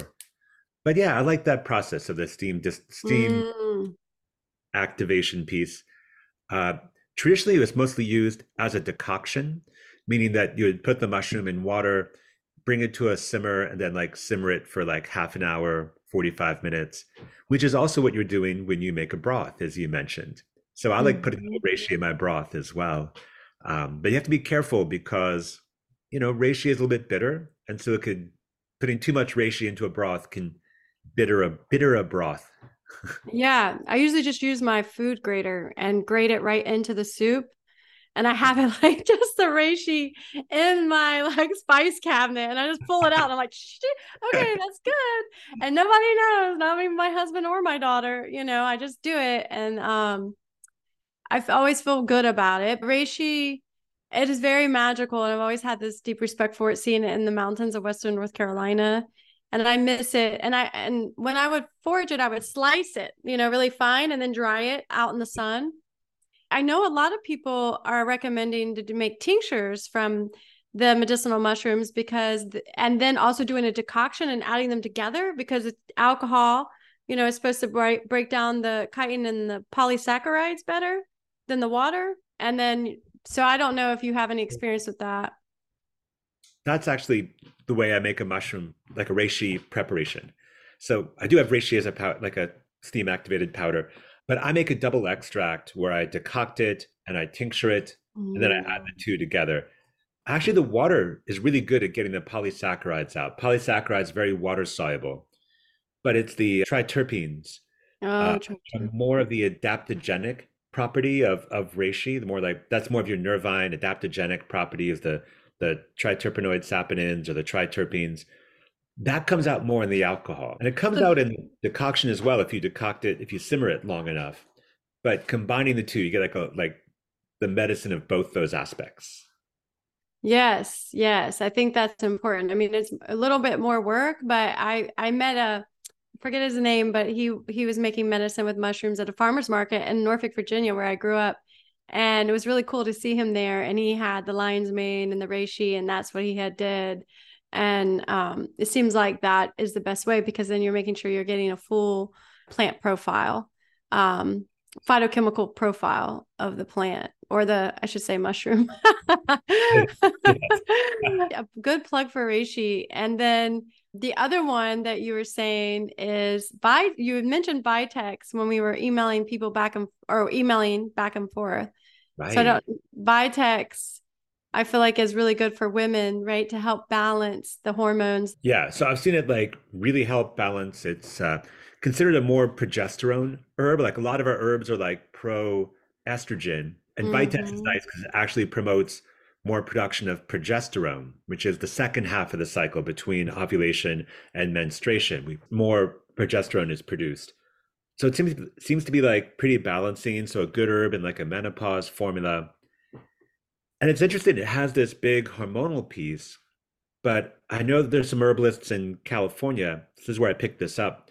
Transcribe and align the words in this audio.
But 0.84 0.98
yeah, 0.98 1.18
I 1.18 1.22
like 1.22 1.46
that 1.46 1.66
process 1.66 2.10
of 2.10 2.18
the 2.18 2.28
steam 2.28 2.62
just 2.62 2.92
steam 2.92 3.32
mm. 3.32 3.94
activation 4.74 5.46
piece. 5.46 5.84
Uh, 6.52 6.74
traditionally, 7.16 7.58
it 7.58 7.62
was 7.62 7.76
mostly 7.76 8.04
used 8.04 8.44
as 8.58 8.76
a 8.76 8.80
decoction, 8.80 9.62
meaning 10.08 10.34
that 10.34 10.58
you 10.58 10.66
would 10.66 10.84
put 10.84 11.00
the 11.00 11.08
mushroom 11.08 11.48
in 11.48 11.64
water, 11.64 12.12
bring 12.66 12.82
it 12.82 12.94
to 12.96 13.10
a 13.10 13.18
simmer, 13.18 13.64
and 13.64 13.80
then 13.80 13.94
like 13.94 14.18
simmer 14.18 14.52
it 14.52 14.68
for 14.68 14.84
like 14.84 15.08
half 15.08 15.36
an 15.36 15.44
hour, 15.44 15.94
45 16.12 16.64
minutes, 16.64 17.06
which 17.48 17.64
is 17.64 17.76
also 17.76 18.02
what 18.02 18.14
you're 18.14 18.24
doing 18.24 18.66
when 18.66 18.82
you 18.82 18.92
make 18.92 19.14
a 19.14 19.18
broth, 19.18 19.62
as 19.62 19.78
you 19.78 19.88
mentioned. 19.88 20.42
So 20.80 20.94
I 20.94 21.02
like 21.02 21.22
putting 21.22 21.42
mm-hmm. 21.42 21.68
reishi 21.68 21.92
in 21.92 22.00
my 22.00 22.14
broth 22.14 22.56
as 22.56 22.74
well. 22.74 23.12
Um, 23.66 24.00
but 24.02 24.12
you 24.12 24.16
have 24.16 24.24
to 24.24 24.30
be 24.30 24.40
careful 24.40 24.86
because, 24.86 25.60
you 26.10 26.22
know, 26.22 26.34
reishi 26.34 26.68
is 26.68 26.78
a 26.80 26.84
little 26.84 26.88
bit 26.88 27.10
bitter. 27.10 27.52
And 27.68 27.82
so 27.82 27.92
it 27.92 28.02
could, 28.02 28.32
putting 28.80 28.98
too 28.98 29.12
much 29.12 29.36
reishi 29.36 29.68
into 29.68 29.84
a 29.84 29.90
broth 29.90 30.30
can 30.30 30.56
bitter 31.16 31.44
a 31.44 31.50
bitter 31.70 31.96
a 31.96 32.06
broth. 32.06 32.50
yeah. 33.34 33.78
I 33.90 33.98
usually 33.98 34.22
just 34.22 34.42
use 34.42 34.62
my 34.62 34.82
food 34.82 35.22
grater 35.22 35.74
and 35.76 36.06
grate 36.06 36.32
it 36.32 36.42
right 36.42 36.66
into 36.66 36.94
the 36.94 37.04
soup. 37.04 37.48
And 38.16 38.26
I 38.26 38.34
have 38.34 38.58
it 38.58 38.72
like 38.82 39.06
just 39.06 39.36
the 39.36 39.44
reishi 39.44 40.12
in 40.50 40.88
my 40.88 41.24
like 41.24 41.50
spice 41.56 42.00
cabinet. 42.00 42.50
And 42.50 42.58
I 42.58 42.68
just 42.68 42.84
pull 42.88 43.04
it 43.04 43.12
out. 43.12 43.24
And 43.24 43.34
I'm 43.34 43.38
like, 43.38 43.54
okay, 44.34 44.56
that's 44.58 44.80
good. 44.86 45.62
And 45.62 45.76
nobody 45.76 46.16
knows, 46.16 46.58
not 46.58 46.80
even 46.80 46.96
my 46.96 47.10
husband 47.10 47.46
or 47.46 47.62
my 47.62 47.80
daughter. 47.80 48.26
You 48.32 48.46
know, 48.46 48.64
I 48.64 48.78
just 48.78 49.02
do 49.02 49.18
it. 49.18 49.46
And 49.50 49.78
um 49.82 50.36
I 51.32 51.44
always 51.50 51.82
feel 51.82 52.02
good 52.02 52.26
about 52.26 52.62
it. 52.62 52.82
Reishi, 52.82 53.62
it 54.12 54.30
is 54.30 54.40
very 54.40 54.68
magical. 54.68 55.24
And 55.24 55.34
I've 55.34 55.40
always 55.40 55.62
had 55.62 55.80
this 55.80 56.02
deep 56.02 56.22
respect 56.22 56.56
for 56.56 56.72
it, 56.72 56.78
seeing 56.78 57.04
it 57.04 57.14
in 57.14 57.26
the 57.26 57.32
mountains 57.32 57.76
of 57.76 57.84
Western 57.84 58.16
North 58.16 58.34
Carolina. 58.34 59.06
And 59.52 59.68
I 59.68 59.78
miss 59.78 60.16
it. 60.16 60.40
And 60.42 60.56
I, 60.56 60.64
and 60.74 61.12
when 61.16 61.38
I 61.38 61.48
would 61.48 61.66
forage 61.84 62.12
it, 62.12 62.20
I 62.20 62.28
would 62.28 62.44
slice 62.44 62.96
it, 62.96 63.12
you 63.24 63.38
know, 63.38 63.50
really 63.50 63.70
fine 63.70 64.12
and 64.12 64.22
then 64.22 64.32
dry 64.32 64.62
it 64.62 64.86
out 64.90 65.14
in 65.14 65.20
the 65.20 65.26
sun. 65.26 65.72
I 66.52 66.64
know 66.64 66.88
a 66.88 66.90
lot 66.94 67.14
of 67.14 67.24
people 67.24 67.80
are 67.86 68.06
recommending 68.06 68.76
to 68.76 68.94
make 68.94 69.20
tinctures 69.20 69.88
from 69.88 70.30
the 70.74 70.96
medicinal 70.96 71.40
mushrooms 71.40 71.92
because, 71.92 72.46
and 72.76 73.00
then 73.00 73.18
also 73.18 73.44
doing 73.44 73.66
a 73.66 73.72
decoction 73.72 74.30
and 74.30 74.44
adding 74.44 74.70
them 74.70 74.82
together 74.82 75.34
because 75.36 75.66
it's 75.66 75.80
alcohol, 75.98 76.70
you 77.08 77.16
know, 77.16 77.28
is 77.28 77.36
supposed 77.36 77.60
to 77.60 77.68
break, 77.68 78.08
break 78.08 78.30
down 78.30 78.62
the 78.62 78.88
chitin 78.94 79.26
and 79.26 79.50
the 79.50 79.64
polysaccharides 79.72 80.66
better 80.66 81.02
than 81.50 81.60
the 81.60 81.68
water. 81.68 82.16
And 82.40 82.58
then, 82.58 83.02
so 83.26 83.44
I 83.44 83.58
don't 83.58 83.76
know 83.76 83.92
if 83.92 84.04
you 84.04 84.14
have 84.14 84.32
any 84.32 84.42
experience 84.42 84.88
with 84.88 85.00
that. 85.00 85.34
That's 86.66 86.88
actually 86.88 87.34
the 87.68 87.74
way 87.74 87.94
I 87.94 88.00
make 88.00 88.22
a 88.22 88.26
mushroom, 88.26 88.76
like 88.96 89.10
a 89.10 89.14
reishi 89.14 89.60
preparation. 89.70 90.32
So 90.78 91.10
I 91.20 91.28
do 91.28 91.38
have 91.38 91.50
reishi 91.50 91.78
as 91.78 91.86
a 91.86 91.92
powder, 91.92 92.20
like 92.22 92.38
a 92.38 92.52
steam 92.82 93.10
activated 93.10 93.54
powder, 93.54 93.90
but 94.28 94.38
I 94.42 94.54
make 94.54 94.70
a 94.70 94.76
double 94.76 95.08
extract 95.08 95.72
where 95.76 95.92
I 95.92 96.06
decoct 96.06 96.60
it 96.60 96.86
and 97.08 97.18
I 97.18 97.26
tincture 97.26 97.72
it, 97.72 97.98
mm. 98.18 98.36
and 98.36 98.42
then 98.42 98.52
I 98.52 98.60
add 98.60 98.84
the 98.84 99.04
two 99.04 99.18
together. 99.18 99.66
Actually, 100.28 100.54
the 100.54 100.62
water 100.62 101.24
is 101.28 101.40
really 101.40 101.62
good 101.62 101.84
at 101.84 101.94
getting 101.94 102.12
the 102.12 102.22
polysaccharides 102.22 103.16
out. 103.16 103.40
Polysaccharides 103.40 104.14
very 104.14 104.32
water 104.32 104.64
soluble, 104.64 105.26
but 106.04 106.16
it's 106.16 106.36
the 106.36 106.64
triterpenes, 106.70 107.58
oh, 108.04 108.08
uh, 108.08 108.40
more 108.94 109.20
of 109.20 109.30
the 109.30 109.50
adaptogenic 109.50 110.42
property 110.72 111.22
of 111.24 111.46
of 111.46 111.74
reishi, 111.74 112.20
the 112.20 112.26
more 112.26 112.42
like 112.42 112.70
that's 112.70 112.90
more 112.90 113.02
of 113.02 113.08
your 113.08 113.18
nervine 113.18 113.72
adaptogenic 113.72 114.48
property 114.48 114.90
is 114.90 115.02
the 115.02 115.24
the 115.60 115.84
triterpenoid 116.02 116.62
saponins 116.62 117.28
or 117.28 117.34
the 117.34 117.44
triterpenes. 117.44 118.26
That 118.98 119.28
comes 119.28 119.48
out 119.48 119.66
more 119.66 119.84
in 119.84 119.90
the 119.90 120.04
alcohol, 120.04 120.58
and 120.60 120.68
it 120.68 120.76
comes 120.76 121.02
out 121.02 121.18
in 121.18 121.50
decoction 121.64 122.10
as 122.10 122.22
well 122.22 122.40
if 122.40 122.54
you 122.54 122.62
decoct 122.62 123.06
it 123.06 123.22
if 123.22 123.32
you 123.32 123.40
simmer 123.40 123.70
it 123.70 123.86
long 123.86 124.08
enough. 124.08 124.46
But 125.04 125.28
combining 125.28 125.76
the 125.76 125.84
two, 125.84 126.02
you 126.02 126.12
get 126.12 126.22
like 126.22 126.36
a 126.36 126.52
like 126.56 126.78
the 127.40 127.48
medicine 127.48 127.94
of 127.94 128.08
both 128.08 128.34
those 128.34 128.54
aspects. 128.54 129.26
Yes, 130.22 130.90
yes, 130.92 131.40
I 131.40 131.50
think 131.50 131.74
that's 131.74 132.04
important. 132.04 132.52
I 132.52 132.56
mean, 132.56 132.74
it's 132.74 132.92
a 133.08 133.16
little 133.16 133.40
bit 133.40 133.60
more 133.60 133.80
work, 133.80 134.18
but 134.22 134.56
I 134.58 134.90
I 134.98 135.12
met 135.12 135.38
a 135.38 135.66
forget 136.22 136.42
his 136.42 136.56
name, 136.58 136.92
but 136.92 137.08
he 137.08 137.32
he 137.48 137.66
was 137.66 137.78
making 137.78 138.10
medicine 138.10 138.46
with 138.46 138.58
mushrooms 138.58 139.00
at 139.00 139.10
a 139.10 139.14
farmer's 139.14 139.50
market 139.50 139.88
in 139.88 140.04
Norfolk, 140.04 140.36
Virginia, 140.36 140.76
where 140.76 140.86
I 140.86 140.96
grew 140.96 141.16
up. 141.16 141.38
And 141.90 142.30
it 142.30 142.32
was 142.32 142.46
really 142.46 142.64
cool 142.64 142.86
to 142.86 142.94
see 142.94 143.16
him 143.16 143.34
there. 143.34 143.64
And 143.64 143.80
he 143.80 143.96
had 143.96 144.26
the 144.26 144.34
lion's 144.34 144.72
mane 144.72 145.12
and 145.12 145.22
the 145.22 145.28
reishi, 145.28 145.78
and 145.78 145.90
that's 145.90 146.14
what 146.14 146.24
he 146.24 146.36
had 146.36 146.56
did. 146.56 147.04
And 147.52 148.08
um, 148.08 148.50
it 148.58 148.68
seems 148.68 148.94
like 148.94 149.22
that 149.22 149.54
is 149.58 149.74
the 149.74 149.82
best 149.82 150.06
way 150.06 150.22
because 150.22 150.48
then 150.48 150.62
you're 150.62 150.74
making 150.74 150.96
sure 150.96 151.10
you're 151.10 151.24
getting 151.24 151.52
a 151.52 151.58
full 151.58 152.14
plant 152.50 152.80
profile, 152.82 153.50
um, 153.92 154.46
phytochemical 154.88 155.56
profile 155.56 156.28
of 156.38 156.58
the 156.58 156.66
plant 156.66 157.12
or 157.30 157.46
the 157.46 157.74
I 157.82 157.86
should 157.86 158.02
say 158.02 158.18
mushroom. 158.18 158.72
a 159.08 159.40
good 161.62 161.84
plug 161.84 162.12
for 162.12 162.28
reishi. 162.28 162.86
And 162.90 163.20
then 163.20 163.68
the 163.94 164.16
other 164.18 164.44
one 164.44 164.84
that 164.84 165.02
you 165.02 165.14
were 165.14 165.24
saying 165.24 165.92
is 165.98 166.52
by 166.52 166.90
you 166.98 167.16
had 167.16 167.26
mentioned 167.26 167.64
Vitex 167.64 168.34
when 168.34 168.48
we 168.48 168.62
were 168.62 168.76
emailing 168.76 169.26
people 169.26 169.52
back 169.52 169.76
and 169.76 169.88
or 170.08 170.32
emailing 170.32 170.90
back 170.90 171.16
and 171.16 171.32
forth. 171.32 171.70
Right. 172.18 172.34
So 172.34 172.42
I 172.42 173.30
Vitex 173.30 174.00
I 174.54 174.64
feel 174.64 174.80
like 174.80 174.98
is 174.98 175.16
really 175.16 175.36
good 175.36 175.58
for 175.58 175.70
women, 175.70 176.24
right? 176.24 176.50
To 176.50 176.60
help 176.60 176.90
balance 176.90 177.60
the 177.64 177.74
hormones. 177.74 178.36
Yeah. 178.42 178.70
So 178.70 178.88
I've 178.88 179.00
seen 179.00 179.16
it 179.16 179.28
like 179.28 179.58
really 179.74 180.04
help 180.04 180.36
balance. 180.36 180.86
It's 180.86 181.22
uh, 181.22 181.44
considered 181.82 182.16
a 182.16 182.22
more 182.22 182.48
progesterone 182.48 183.40
herb. 183.58 183.80
Like 183.80 183.98
a 183.98 184.02
lot 184.02 184.22
of 184.22 184.28
our 184.28 184.38
herbs 184.38 184.70
are 184.70 184.78
like 184.78 185.12
pro 185.12 185.72
estrogen. 186.08 186.76
And 186.98 187.08
mm-hmm. 187.08 187.16
Vitex 187.16 187.54
is 187.54 187.62
nice 187.62 187.86
because 187.86 188.04
it 188.04 188.12
actually 188.14 188.46
promotes 188.46 189.04
more 189.46 189.62
production 189.62 190.10
of 190.10 190.28
progesterone, 190.28 191.14
which 191.28 191.46
is 191.46 191.58
the 191.58 191.68
second 191.68 192.06
half 192.06 192.34
of 192.34 192.40
the 192.40 192.46
cycle 192.46 192.82
between 192.82 193.30
ovulation 193.30 194.06
and 194.34 194.54
menstruation. 194.54 195.26
We, 195.26 195.38
more 195.50 195.98
progesterone 196.16 196.72
is 196.72 196.82
produced. 196.82 197.34
So 197.98 198.08
it 198.08 198.16
seems 198.16 198.36
seems 198.60 198.86
to 198.86 198.92
be 198.92 199.02
like 199.02 199.38
pretty 199.38 199.58
balancing. 199.58 200.28
So 200.28 200.42
a 200.42 200.48
good 200.48 200.70
herb 200.70 200.94
and 200.94 201.04
like 201.04 201.20
a 201.20 201.26
menopause 201.26 201.90
formula. 201.90 202.52
And 203.82 203.90
it's 203.90 204.02
interesting, 204.02 204.38
it 204.38 204.46
has 204.46 204.74
this 204.74 204.94
big 204.94 205.30
hormonal 205.30 205.88
piece, 205.88 206.38
but 207.02 207.40
I 207.50 207.64
know 207.64 207.82
that 207.82 207.92
there's 207.92 208.10
some 208.10 208.22
herbalists 208.22 208.72
in 208.72 209.00
California. 209.06 209.84
This 209.98 210.10
is 210.10 210.20
where 210.20 210.30
I 210.30 210.34
picked 210.34 210.60
this 210.60 210.78
up 210.78 211.10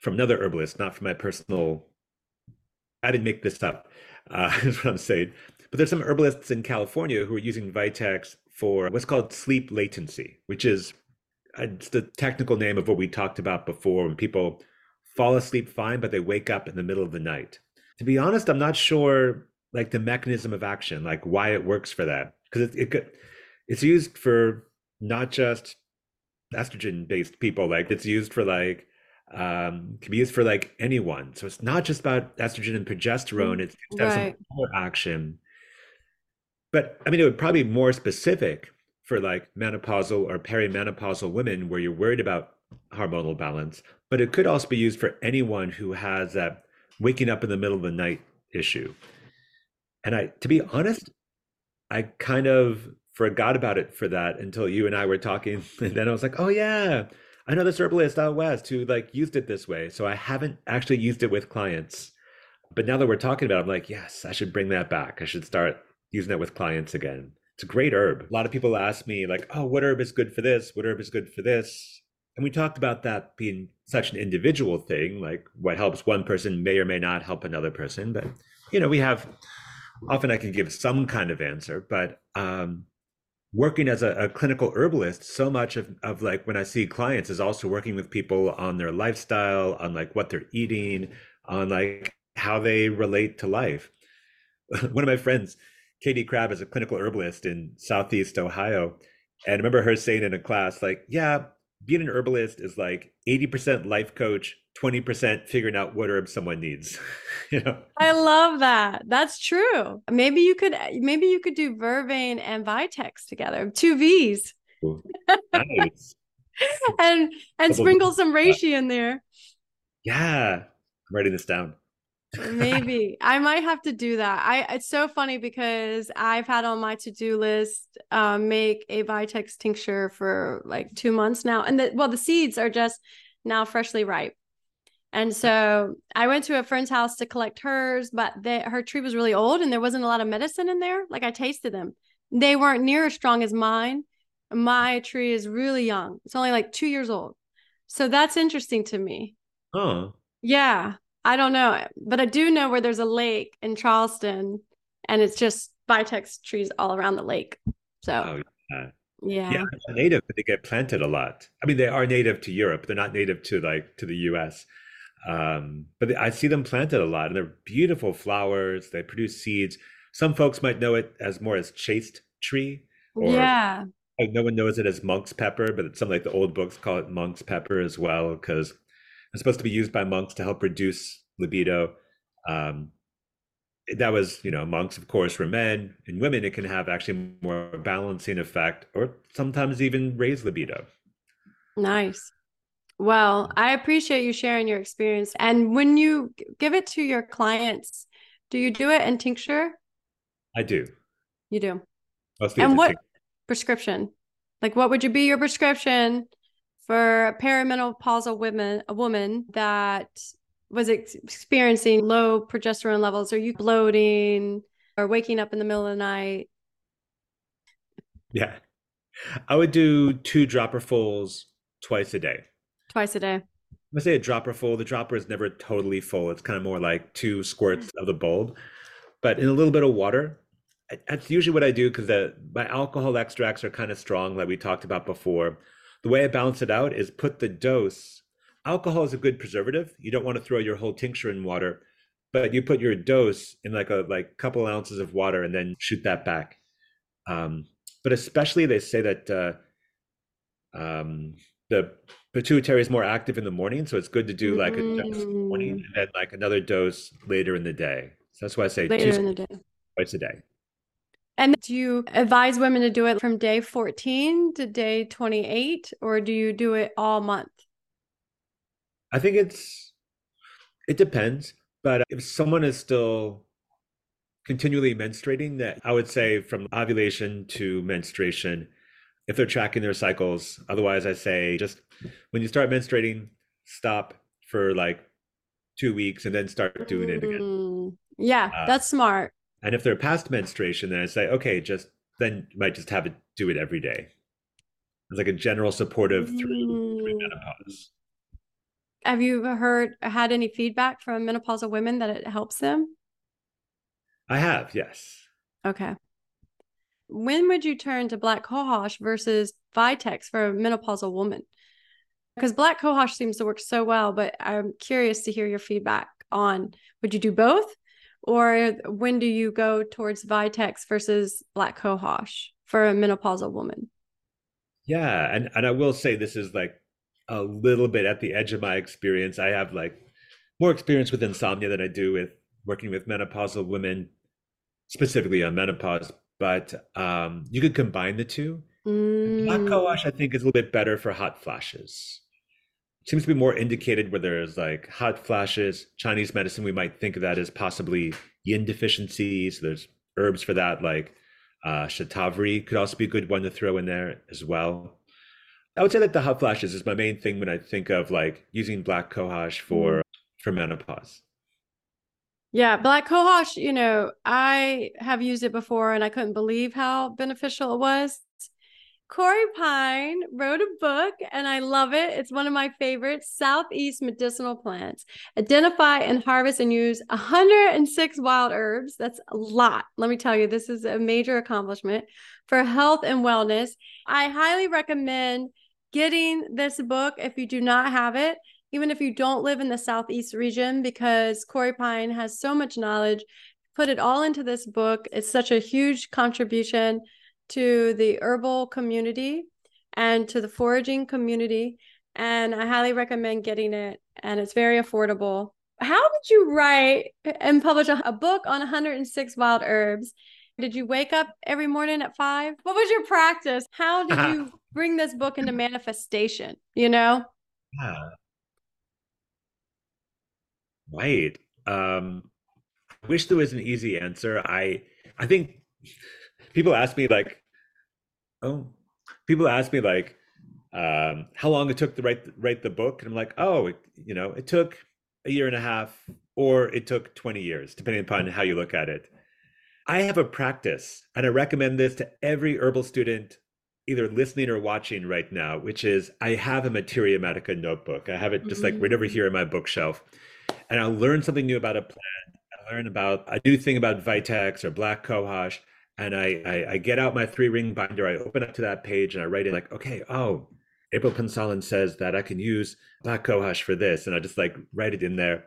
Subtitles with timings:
[0.00, 1.86] from another herbalist, not from my personal.
[3.02, 3.88] I didn't make this up.
[4.30, 5.32] Uh, is what I'm saying.
[5.70, 10.40] But there's some herbalists in California who are using Vitex for what's called sleep latency,
[10.46, 10.94] which is
[11.58, 14.62] uh, it's the technical name of what we talked about before when people
[15.16, 17.58] fall asleep fine, but they wake up in the middle of the night.
[17.98, 21.92] To be honest, I'm not sure like the mechanism of action, like why it works
[21.92, 23.14] for that, because it, it
[23.66, 24.64] it's used for
[25.00, 25.76] not just
[26.54, 28.86] estrogen based people, like it's used for like
[29.34, 31.34] um, can be used for like anyone.
[31.34, 33.60] So it's not just about estrogen and progesterone.
[33.60, 34.34] It's, it has right.
[34.36, 35.38] some more action
[36.72, 38.70] but I mean, it would probably be more specific
[39.04, 42.54] for like menopausal or perimenopausal women where you're worried about
[42.92, 43.82] hormonal balance.
[44.10, 46.64] But it could also be used for anyone who has that
[47.00, 48.20] waking up in the middle of the night
[48.52, 48.94] issue.
[50.04, 51.10] And I, to be honest,
[51.90, 55.64] I kind of forgot about it for that until you and I were talking.
[55.80, 57.06] And then I was like, oh yeah,
[57.46, 59.88] I know this herbalist out west who like used it this way.
[59.88, 62.12] So I haven't actually used it with clients.
[62.74, 65.22] But now that we're talking about it, I'm like, yes, I should bring that back.
[65.22, 65.78] I should start
[66.10, 67.32] using it with clients again.
[67.54, 68.26] It's a great herb.
[68.28, 70.72] A lot of people ask me, like, oh, what herb is good for this?
[70.74, 72.02] What herb is good for this?
[72.36, 76.62] And we talked about that being such an individual thing, like what helps one person
[76.62, 78.12] may or may not help another person.
[78.12, 78.26] But,
[78.70, 79.26] you know, we have
[80.08, 82.84] often I can give some kind of answer, but um,
[83.52, 87.30] working as a, a, clinical herbalist, so much of, of like when I see clients
[87.30, 91.08] is also working with people on their lifestyle, on like what they're eating,
[91.46, 93.90] on like how they relate to life.
[94.92, 95.56] One of my friends,
[96.02, 98.96] Katie Crabb, is a clinical herbalist in Southeast Ohio.
[99.46, 101.46] And I remember her saying in a class, like, yeah,
[101.84, 106.98] being an herbalist is like 80% life coach, 20% figuring out what herb someone needs.
[107.52, 107.78] you know.
[107.98, 109.02] I love that.
[109.06, 110.02] That's true.
[110.10, 113.70] Maybe you could maybe you could do Vervain and Vitex together.
[113.70, 114.54] Two V's.
[115.52, 116.14] Nice.
[117.00, 119.22] and and sprinkle some reishi in there.
[120.04, 120.62] Yeah.
[120.64, 121.74] I'm writing this down.
[122.36, 124.44] Maybe I might have to do that.
[124.46, 129.56] I it's so funny because I've had on my to-do list um, make a Vitex
[129.56, 133.00] tincture for like two months now, and the well the seeds are just
[133.44, 134.34] now freshly ripe.
[135.10, 139.00] And so I went to a friend's house to collect hers, but they, her tree
[139.00, 141.04] was really old and there wasn't a lot of medicine in there.
[141.08, 141.94] Like I tasted them,
[142.30, 144.04] they weren't near as strong as mine.
[144.52, 147.36] My tree is really young; it's only like two years old.
[147.86, 149.34] So that's interesting to me.
[149.72, 150.12] Oh,
[150.42, 150.94] yeah.
[151.24, 154.60] I don't know, but I do know where there's a lake in Charleston,
[155.08, 157.58] and it's just Vitex trees all around the lake.
[158.02, 158.86] So, oh, yeah.
[159.20, 159.50] Yeah.
[159.50, 161.48] yeah, native, but they get planted a lot.
[161.62, 162.86] I mean, they are native to Europe.
[162.86, 164.64] They're not native to like to the U.S.
[165.26, 168.90] Um, but I see them planted a lot, and they're beautiful flowers.
[168.90, 169.76] They produce seeds.
[170.12, 172.84] Some folks might know it as more as chaste tree.
[173.14, 173.84] Or, yeah.
[174.20, 176.98] Like no one knows it as monk's pepper, but some like the old books call
[176.98, 178.74] it monk's pepper as well because
[179.32, 181.94] it's supposed to be used by monks to help reduce libido.
[182.48, 182.92] Um,
[183.96, 186.44] that was, you know, monks, of course, were men and women.
[186.44, 190.86] It can have actually more balancing effect, or sometimes even raise libido.
[191.76, 192.30] Nice.
[192.98, 195.32] Well, I appreciate you sharing your experience.
[195.38, 198.06] And when you give it to your clients,
[198.50, 199.70] do you do it in tincture?
[200.56, 200.86] I do.
[201.50, 201.80] You do.
[202.40, 202.96] Mostly and what
[203.46, 204.10] prescription?
[204.60, 206.26] Like, what would you be your prescription
[206.88, 210.08] for perimenopausal women, a woman that
[210.70, 213.32] was ex- experiencing low progesterone levels?
[213.32, 214.62] Are you bloating
[214.96, 216.48] or waking up in the middle of the night?
[218.32, 218.54] Yeah.
[219.48, 221.44] I would do two dropperfuls
[221.82, 222.44] twice a day.
[222.88, 223.34] Twice a day.
[223.34, 224.76] I'm gonna say a dropper full.
[224.76, 226.30] The dropper is never totally full.
[226.30, 228.56] It's kind of more like two squirts of the bulb,
[229.22, 230.40] but in a little bit of water.
[231.06, 234.56] That's usually what I do because my alcohol extracts are kind of strong, like we
[234.56, 235.58] talked about before.
[236.02, 238.22] The way I balance it out is put the dose.
[238.64, 239.94] Alcohol is a good preservative.
[239.98, 241.82] You don't want to throw your whole tincture in water,
[242.32, 245.76] but you put your dose in like a like couple ounces of water and then
[245.78, 246.56] shoot that back.
[247.26, 247.66] Um,
[248.04, 251.34] but especially they say that uh, um,
[251.70, 251.92] the
[252.32, 255.22] pituitary is more active in the morning, so it's good to do like a dose
[255.22, 255.84] in the morning mm.
[255.84, 258.12] and then like another dose later in the day.
[258.32, 259.46] So that's why I say later two, in the day.
[259.96, 260.42] twice a day.
[261.38, 266.20] And do you advise women to do it from day 14 to day 28, or
[266.20, 267.48] do you do it all month?
[269.12, 269.92] I think it's,
[270.88, 271.54] it depends.
[271.84, 273.44] But if someone is still
[274.44, 278.66] continually menstruating, that I would say from ovulation to menstruation,
[279.28, 280.58] if they're tracking their cycles.
[280.68, 281.80] Otherwise, I say just
[282.30, 283.28] when you start menstruating,
[283.64, 284.14] stop
[284.48, 285.00] for like
[285.78, 287.40] two weeks and then start doing it again.
[287.40, 289.32] Mm, yeah, uh, that's smart.
[289.62, 291.88] And if they're past menstruation, then I say, okay, just
[292.18, 294.08] then you might just have it do it every day.
[295.10, 296.98] It's like a general supportive through, mm.
[296.98, 297.90] through menopause.
[299.04, 302.94] Have you heard had any feedback from menopausal women that it helps them?
[304.28, 305.16] I have, yes.
[305.64, 305.94] Okay.
[307.08, 311.42] When would you turn to black cohosh versus Vitex for a menopausal woman?
[312.34, 316.08] Because black cohosh seems to work so well, but I'm curious to hear your feedback
[316.30, 317.74] on would you do both?
[318.28, 323.88] Or when do you go towards Vitex versus black cohosh for a menopausal woman?
[324.84, 326.74] Yeah, and and I will say this is like
[327.30, 329.38] a little bit at the edge of my experience.
[329.38, 329.98] I have like
[330.60, 332.28] more experience with insomnia than I do with
[332.66, 334.10] working with menopausal women,
[334.88, 336.12] specifically on menopause.
[336.38, 338.62] But um, you could combine the two.
[338.86, 339.46] Mm.
[339.46, 342.20] Black cohosh, I think, is a little bit better for hot flashes
[343.08, 345.86] seems to be more indicated where there's like hot flashes.
[345.96, 348.12] Chinese medicine, we might think of that as possibly
[348.44, 349.60] yin deficiencies.
[349.60, 351.14] There's herbs for that, like
[351.64, 355.00] Uh, shatavari could also be a good one to throw in there as well.
[355.76, 358.10] I would say that the hot flashes is my main thing when I think of
[358.12, 360.02] like using black cohosh for mm.
[360.42, 361.22] for menopause.
[362.52, 367.10] Yeah, black cohosh, you know, I have used it before and I couldn't believe how
[367.10, 368.20] beneficial it was.
[369.08, 372.18] Corey Pine wrote a book and I love it.
[372.18, 375.06] It's one of my favorites Southeast medicinal plants.
[375.36, 378.96] Identify and harvest and use 106 wild herbs.
[378.98, 379.86] That's a lot.
[379.96, 382.04] Let me tell you, this is a major accomplishment
[382.48, 383.70] for health and wellness.
[384.06, 385.50] I highly recommend
[385.92, 388.36] getting this book if you do not have it,
[388.72, 393.24] even if you don't live in the Southeast region, because CoreyPine has so much knowledge.
[393.74, 395.06] Put it all into this book.
[395.12, 397.00] It's such a huge contribution
[397.50, 399.44] to the herbal community
[399.94, 401.78] and to the foraging community.
[402.14, 404.00] And I highly recommend getting it.
[404.22, 405.50] And it's very affordable.
[405.80, 410.12] How did you write and publish a, a book on 106 wild herbs?
[410.60, 412.54] Did you wake up every morning at five?
[412.64, 413.64] What was your practice?
[413.70, 416.56] How did you bring this book into manifestation?
[416.74, 417.24] You know?
[417.80, 418.08] Yeah.
[420.92, 421.38] Right.
[421.66, 422.24] Um,
[423.04, 424.42] I wish there was an easy answer.
[424.44, 424.82] I
[425.16, 425.60] I think
[426.52, 427.42] people ask me like,
[428.42, 428.66] oh,
[429.26, 430.16] people ask me like,
[430.72, 433.76] um, how long it took to write write the book, and I'm like, oh, it,
[434.04, 434.78] you know, it took
[435.24, 435.96] a year and a half,
[436.36, 439.10] or it took 20 years, depending upon how you look at it.
[439.86, 443.38] I have a practice, and I recommend this to every herbal student,
[443.86, 448.10] either listening or watching right now, which is I have a Materia Medica notebook.
[448.10, 448.74] I have it just mm-hmm.
[448.74, 450.04] like right over here in my bookshelf,
[450.68, 452.38] and I'll learn something new about a plant.
[452.52, 455.58] I learn about a new thing about Vitex or Black Cohosh
[455.98, 458.06] and I, I, I get out my three ring binder.
[458.06, 460.48] I open up to that page and I write in like, okay, oh,
[460.92, 464.56] April Punsalan says that I can use Black Cohosh for this, and I just like
[464.72, 465.46] write it in there.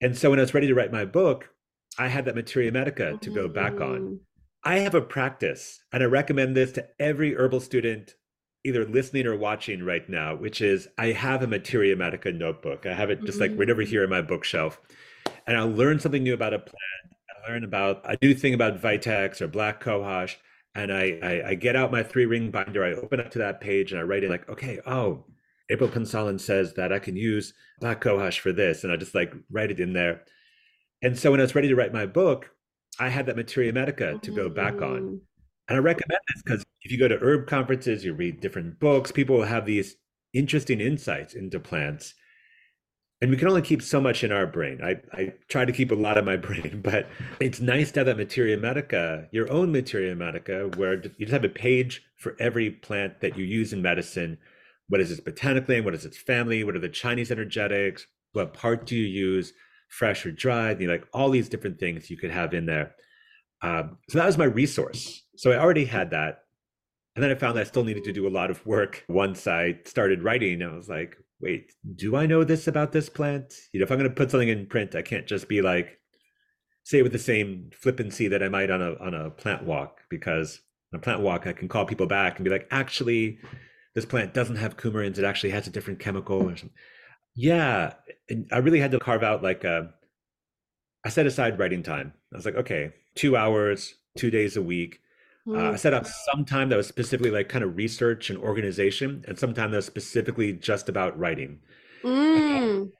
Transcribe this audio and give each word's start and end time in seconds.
And 0.00 0.16
so 0.16 0.30
when 0.30 0.38
I 0.38 0.42
was 0.42 0.54
ready 0.54 0.68
to 0.68 0.74
write 0.74 0.92
my 0.92 1.04
book, 1.04 1.50
I 1.98 2.08
had 2.08 2.24
that 2.24 2.34
Materia 2.34 2.72
Medica 2.72 3.18
to 3.20 3.30
go 3.30 3.46
back 3.48 3.74
on. 3.80 4.00
Mm. 4.00 4.18
I 4.64 4.78
have 4.78 4.94
a 4.94 5.02
practice, 5.02 5.80
and 5.92 6.02
I 6.02 6.06
recommend 6.06 6.56
this 6.56 6.72
to 6.72 6.88
every 6.98 7.36
herbal 7.36 7.60
student, 7.60 8.14
either 8.64 8.86
listening 8.86 9.26
or 9.26 9.36
watching 9.36 9.84
right 9.84 10.08
now, 10.08 10.34
which 10.34 10.62
is 10.62 10.88
I 10.96 11.08
have 11.08 11.42
a 11.42 11.46
Materia 11.46 11.94
Medica 11.94 12.32
notebook. 12.32 12.86
I 12.86 12.94
have 12.94 13.10
it 13.10 13.22
just 13.24 13.40
like 13.40 13.52
right 13.56 13.68
over 13.68 13.82
mm. 13.82 13.86
here 13.86 14.02
in 14.02 14.10
my 14.10 14.22
bookshelf, 14.22 14.80
and 15.46 15.58
I'll 15.58 15.68
learn 15.70 15.98
something 15.98 16.22
new 16.22 16.32
about 16.32 16.54
a 16.54 16.58
plant 16.58 17.13
learn 17.48 17.64
about 17.64 18.02
I 18.04 18.16
do 18.16 18.34
think 18.34 18.54
about 18.54 18.80
Vitex 18.80 19.40
or 19.40 19.48
Black 19.48 19.82
Cohosh, 19.82 20.36
and 20.74 20.92
I, 20.92 21.18
I, 21.22 21.48
I 21.50 21.54
get 21.54 21.76
out 21.76 21.92
my 21.92 22.02
three 22.02 22.26
ring 22.26 22.50
binder. 22.50 22.84
I 22.84 22.92
open 22.92 23.20
up 23.20 23.30
to 23.32 23.38
that 23.38 23.60
page 23.60 23.92
and 23.92 24.00
I 24.00 24.04
write 24.04 24.24
it 24.24 24.30
like, 24.30 24.48
okay, 24.48 24.80
oh, 24.86 25.24
April 25.70 25.88
Punsalan 25.88 26.40
says 26.40 26.74
that 26.74 26.92
I 26.92 26.98
can 26.98 27.16
use 27.16 27.54
Black 27.80 28.00
Cohosh 28.00 28.38
for 28.38 28.52
this, 28.52 28.84
and 28.84 28.92
I 28.92 28.96
just 28.96 29.14
like 29.14 29.32
write 29.50 29.70
it 29.70 29.80
in 29.80 29.92
there. 29.92 30.22
And 31.02 31.18
so 31.18 31.30
when 31.30 31.40
I 31.40 31.44
was 31.44 31.54
ready 31.54 31.68
to 31.68 31.76
write 31.76 31.92
my 31.92 32.06
book, 32.06 32.50
I 32.98 33.08
had 33.08 33.26
that 33.26 33.36
Materia 33.36 33.72
Medica 33.72 34.18
to 34.22 34.30
go 34.30 34.48
back 34.48 34.74
on. 34.74 35.00
Mm. 35.00 35.20
And 35.68 35.76
I 35.76 35.78
recommend 35.78 36.20
this 36.28 36.42
because 36.42 36.64
if 36.82 36.92
you 36.92 36.98
go 36.98 37.08
to 37.08 37.18
herb 37.18 37.46
conferences, 37.46 38.04
you 38.04 38.14
read 38.14 38.40
different 38.40 38.78
books, 38.78 39.10
people 39.10 39.36
will 39.36 39.44
have 39.44 39.64
these 39.64 39.96
interesting 40.34 40.80
insights 40.80 41.34
into 41.34 41.58
plants 41.58 42.14
and 43.24 43.30
we 43.30 43.38
can 43.38 43.48
only 43.48 43.62
keep 43.62 43.80
so 43.80 44.02
much 44.02 44.22
in 44.22 44.30
our 44.30 44.46
brain. 44.46 44.82
I, 44.84 45.00
I 45.14 45.32
try 45.48 45.64
to 45.64 45.72
keep 45.72 45.90
a 45.90 45.94
lot 45.94 46.18
of 46.18 46.26
my 46.26 46.36
brain, 46.48 46.82
but 46.84 47.08
it's 47.40 47.58
nice 47.58 47.90
to 47.92 48.00
have 48.00 48.06
that 48.06 48.18
materia 48.18 48.58
medica, 48.58 49.28
your 49.32 49.50
own 49.50 49.72
materia 49.72 50.14
medica, 50.14 50.70
where 50.76 50.96
you 51.02 51.10
just 51.20 51.32
have 51.32 51.42
a 51.42 51.48
page 51.48 52.04
for 52.18 52.36
every 52.38 52.70
plant 52.70 53.22
that 53.22 53.38
you 53.38 53.46
use 53.46 53.72
in 53.72 53.80
medicine. 53.80 54.36
What 54.90 55.00
is 55.00 55.10
its 55.10 55.22
botanical 55.22 55.74
name? 55.74 55.86
What 55.86 55.94
is 55.94 56.04
its 56.04 56.18
family? 56.18 56.64
What 56.64 56.76
are 56.76 56.80
the 56.80 56.90
Chinese 56.90 57.32
energetics? 57.32 58.06
What 58.32 58.52
part 58.52 58.84
do 58.84 58.94
you 58.94 59.06
use? 59.06 59.54
Fresh 59.88 60.26
or 60.26 60.30
dried? 60.30 60.82
You 60.82 60.88
know, 60.88 60.92
like 60.92 61.08
all 61.14 61.30
these 61.30 61.48
different 61.48 61.80
things 61.80 62.10
you 62.10 62.18
could 62.18 62.30
have 62.30 62.52
in 62.52 62.66
there. 62.66 62.94
Um, 63.62 63.96
so 64.10 64.18
that 64.18 64.26
was 64.26 64.36
my 64.36 64.44
resource. 64.44 65.22
So 65.36 65.50
I 65.50 65.56
already 65.56 65.86
had 65.86 66.10
that. 66.10 66.40
And 67.16 67.24
then 67.24 67.30
I 67.30 67.36
found 67.36 67.56
that 67.56 67.62
I 67.62 67.64
still 67.64 67.84
needed 67.84 68.04
to 68.04 68.12
do 68.12 68.28
a 68.28 68.28
lot 68.28 68.50
of 68.50 68.66
work 68.66 69.02
once 69.08 69.46
I 69.46 69.78
started 69.86 70.22
writing. 70.22 70.62
I 70.62 70.74
was 70.74 70.90
like, 70.90 71.16
wait, 71.40 71.72
do 71.94 72.16
I 72.16 72.26
know 72.26 72.44
this 72.44 72.66
about 72.66 72.92
this 72.92 73.08
plant? 73.08 73.54
You 73.72 73.80
know, 73.80 73.84
if 73.84 73.90
I'm 73.90 73.98
going 73.98 74.08
to 74.08 74.14
put 74.14 74.30
something 74.30 74.48
in 74.48 74.66
print, 74.66 74.94
I 74.94 75.02
can't 75.02 75.26
just 75.26 75.48
be 75.48 75.62
like, 75.62 75.98
say 76.84 76.98
it 76.98 77.02
with 77.02 77.12
the 77.12 77.18
same 77.18 77.70
flippancy 77.72 78.28
that 78.28 78.42
I 78.42 78.48
might 78.48 78.70
on 78.70 78.82
a 78.82 78.94
on 79.00 79.14
a 79.14 79.30
plant 79.30 79.64
walk, 79.64 80.00
because 80.08 80.60
on 80.92 80.98
a 80.98 81.02
plant 81.02 81.20
walk 81.20 81.46
I 81.46 81.52
can 81.52 81.68
call 81.68 81.86
people 81.86 82.06
back 82.06 82.36
and 82.36 82.44
be 82.44 82.50
like, 82.50 82.68
actually, 82.70 83.38
this 83.94 84.04
plant 84.04 84.34
doesn't 84.34 84.56
have 84.56 84.76
coumarins; 84.76 85.18
it 85.18 85.24
actually 85.24 85.50
has 85.50 85.66
a 85.66 85.70
different 85.70 86.00
chemical 86.00 86.42
or 86.42 86.56
something. 86.56 86.70
Yeah, 87.34 87.94
and 88.28 88.48
I 88.52 88.58
really 88.58 88.80
had 88.80 88.92
to 88.92 88.98
carve 88.98 89.22
out 89.22 89.42
like 89.42 89.64
a. 89.64 89.90
I 91.04 91.10
set 91.10 91.26
aside 91.26 91.58
writing 91.58 91.82
time. 91.82 92.14
I 92.32 92.36
was 92.36 92.46
like, 92.46 92.54
okay, 92.56 92.92
two 93.14 93.36
hours, 93.36 93.94
two 94.16 94.30
days 94.30 94.56
a 94.56 94.62
week. 94.62 95.00
Uh, 95.46 95.72
I 95.72 95.76
set 95.76 95.92
up 95.92 96.06
some 96.06 96.44
time 96.44 96.70
that 96.70 96.76
was 96.76 96.86
specifically 96.86 97.30
like 97.30 97.48
kind 97.48 97.64
of 97.64 97.76
research 97.76 98.30
and 98.30 98.38
organization, 98.38 99.24
and 99.28 99.38
some 99.38 99.52
time 99.52 99.70
that 99.72 99.76
was 99.76 99.86
specifically 99.86 100.52
just 100.52 100.88
about 100.88 101.18
writing. 101.18 101.60
Mm. 102.02 102.90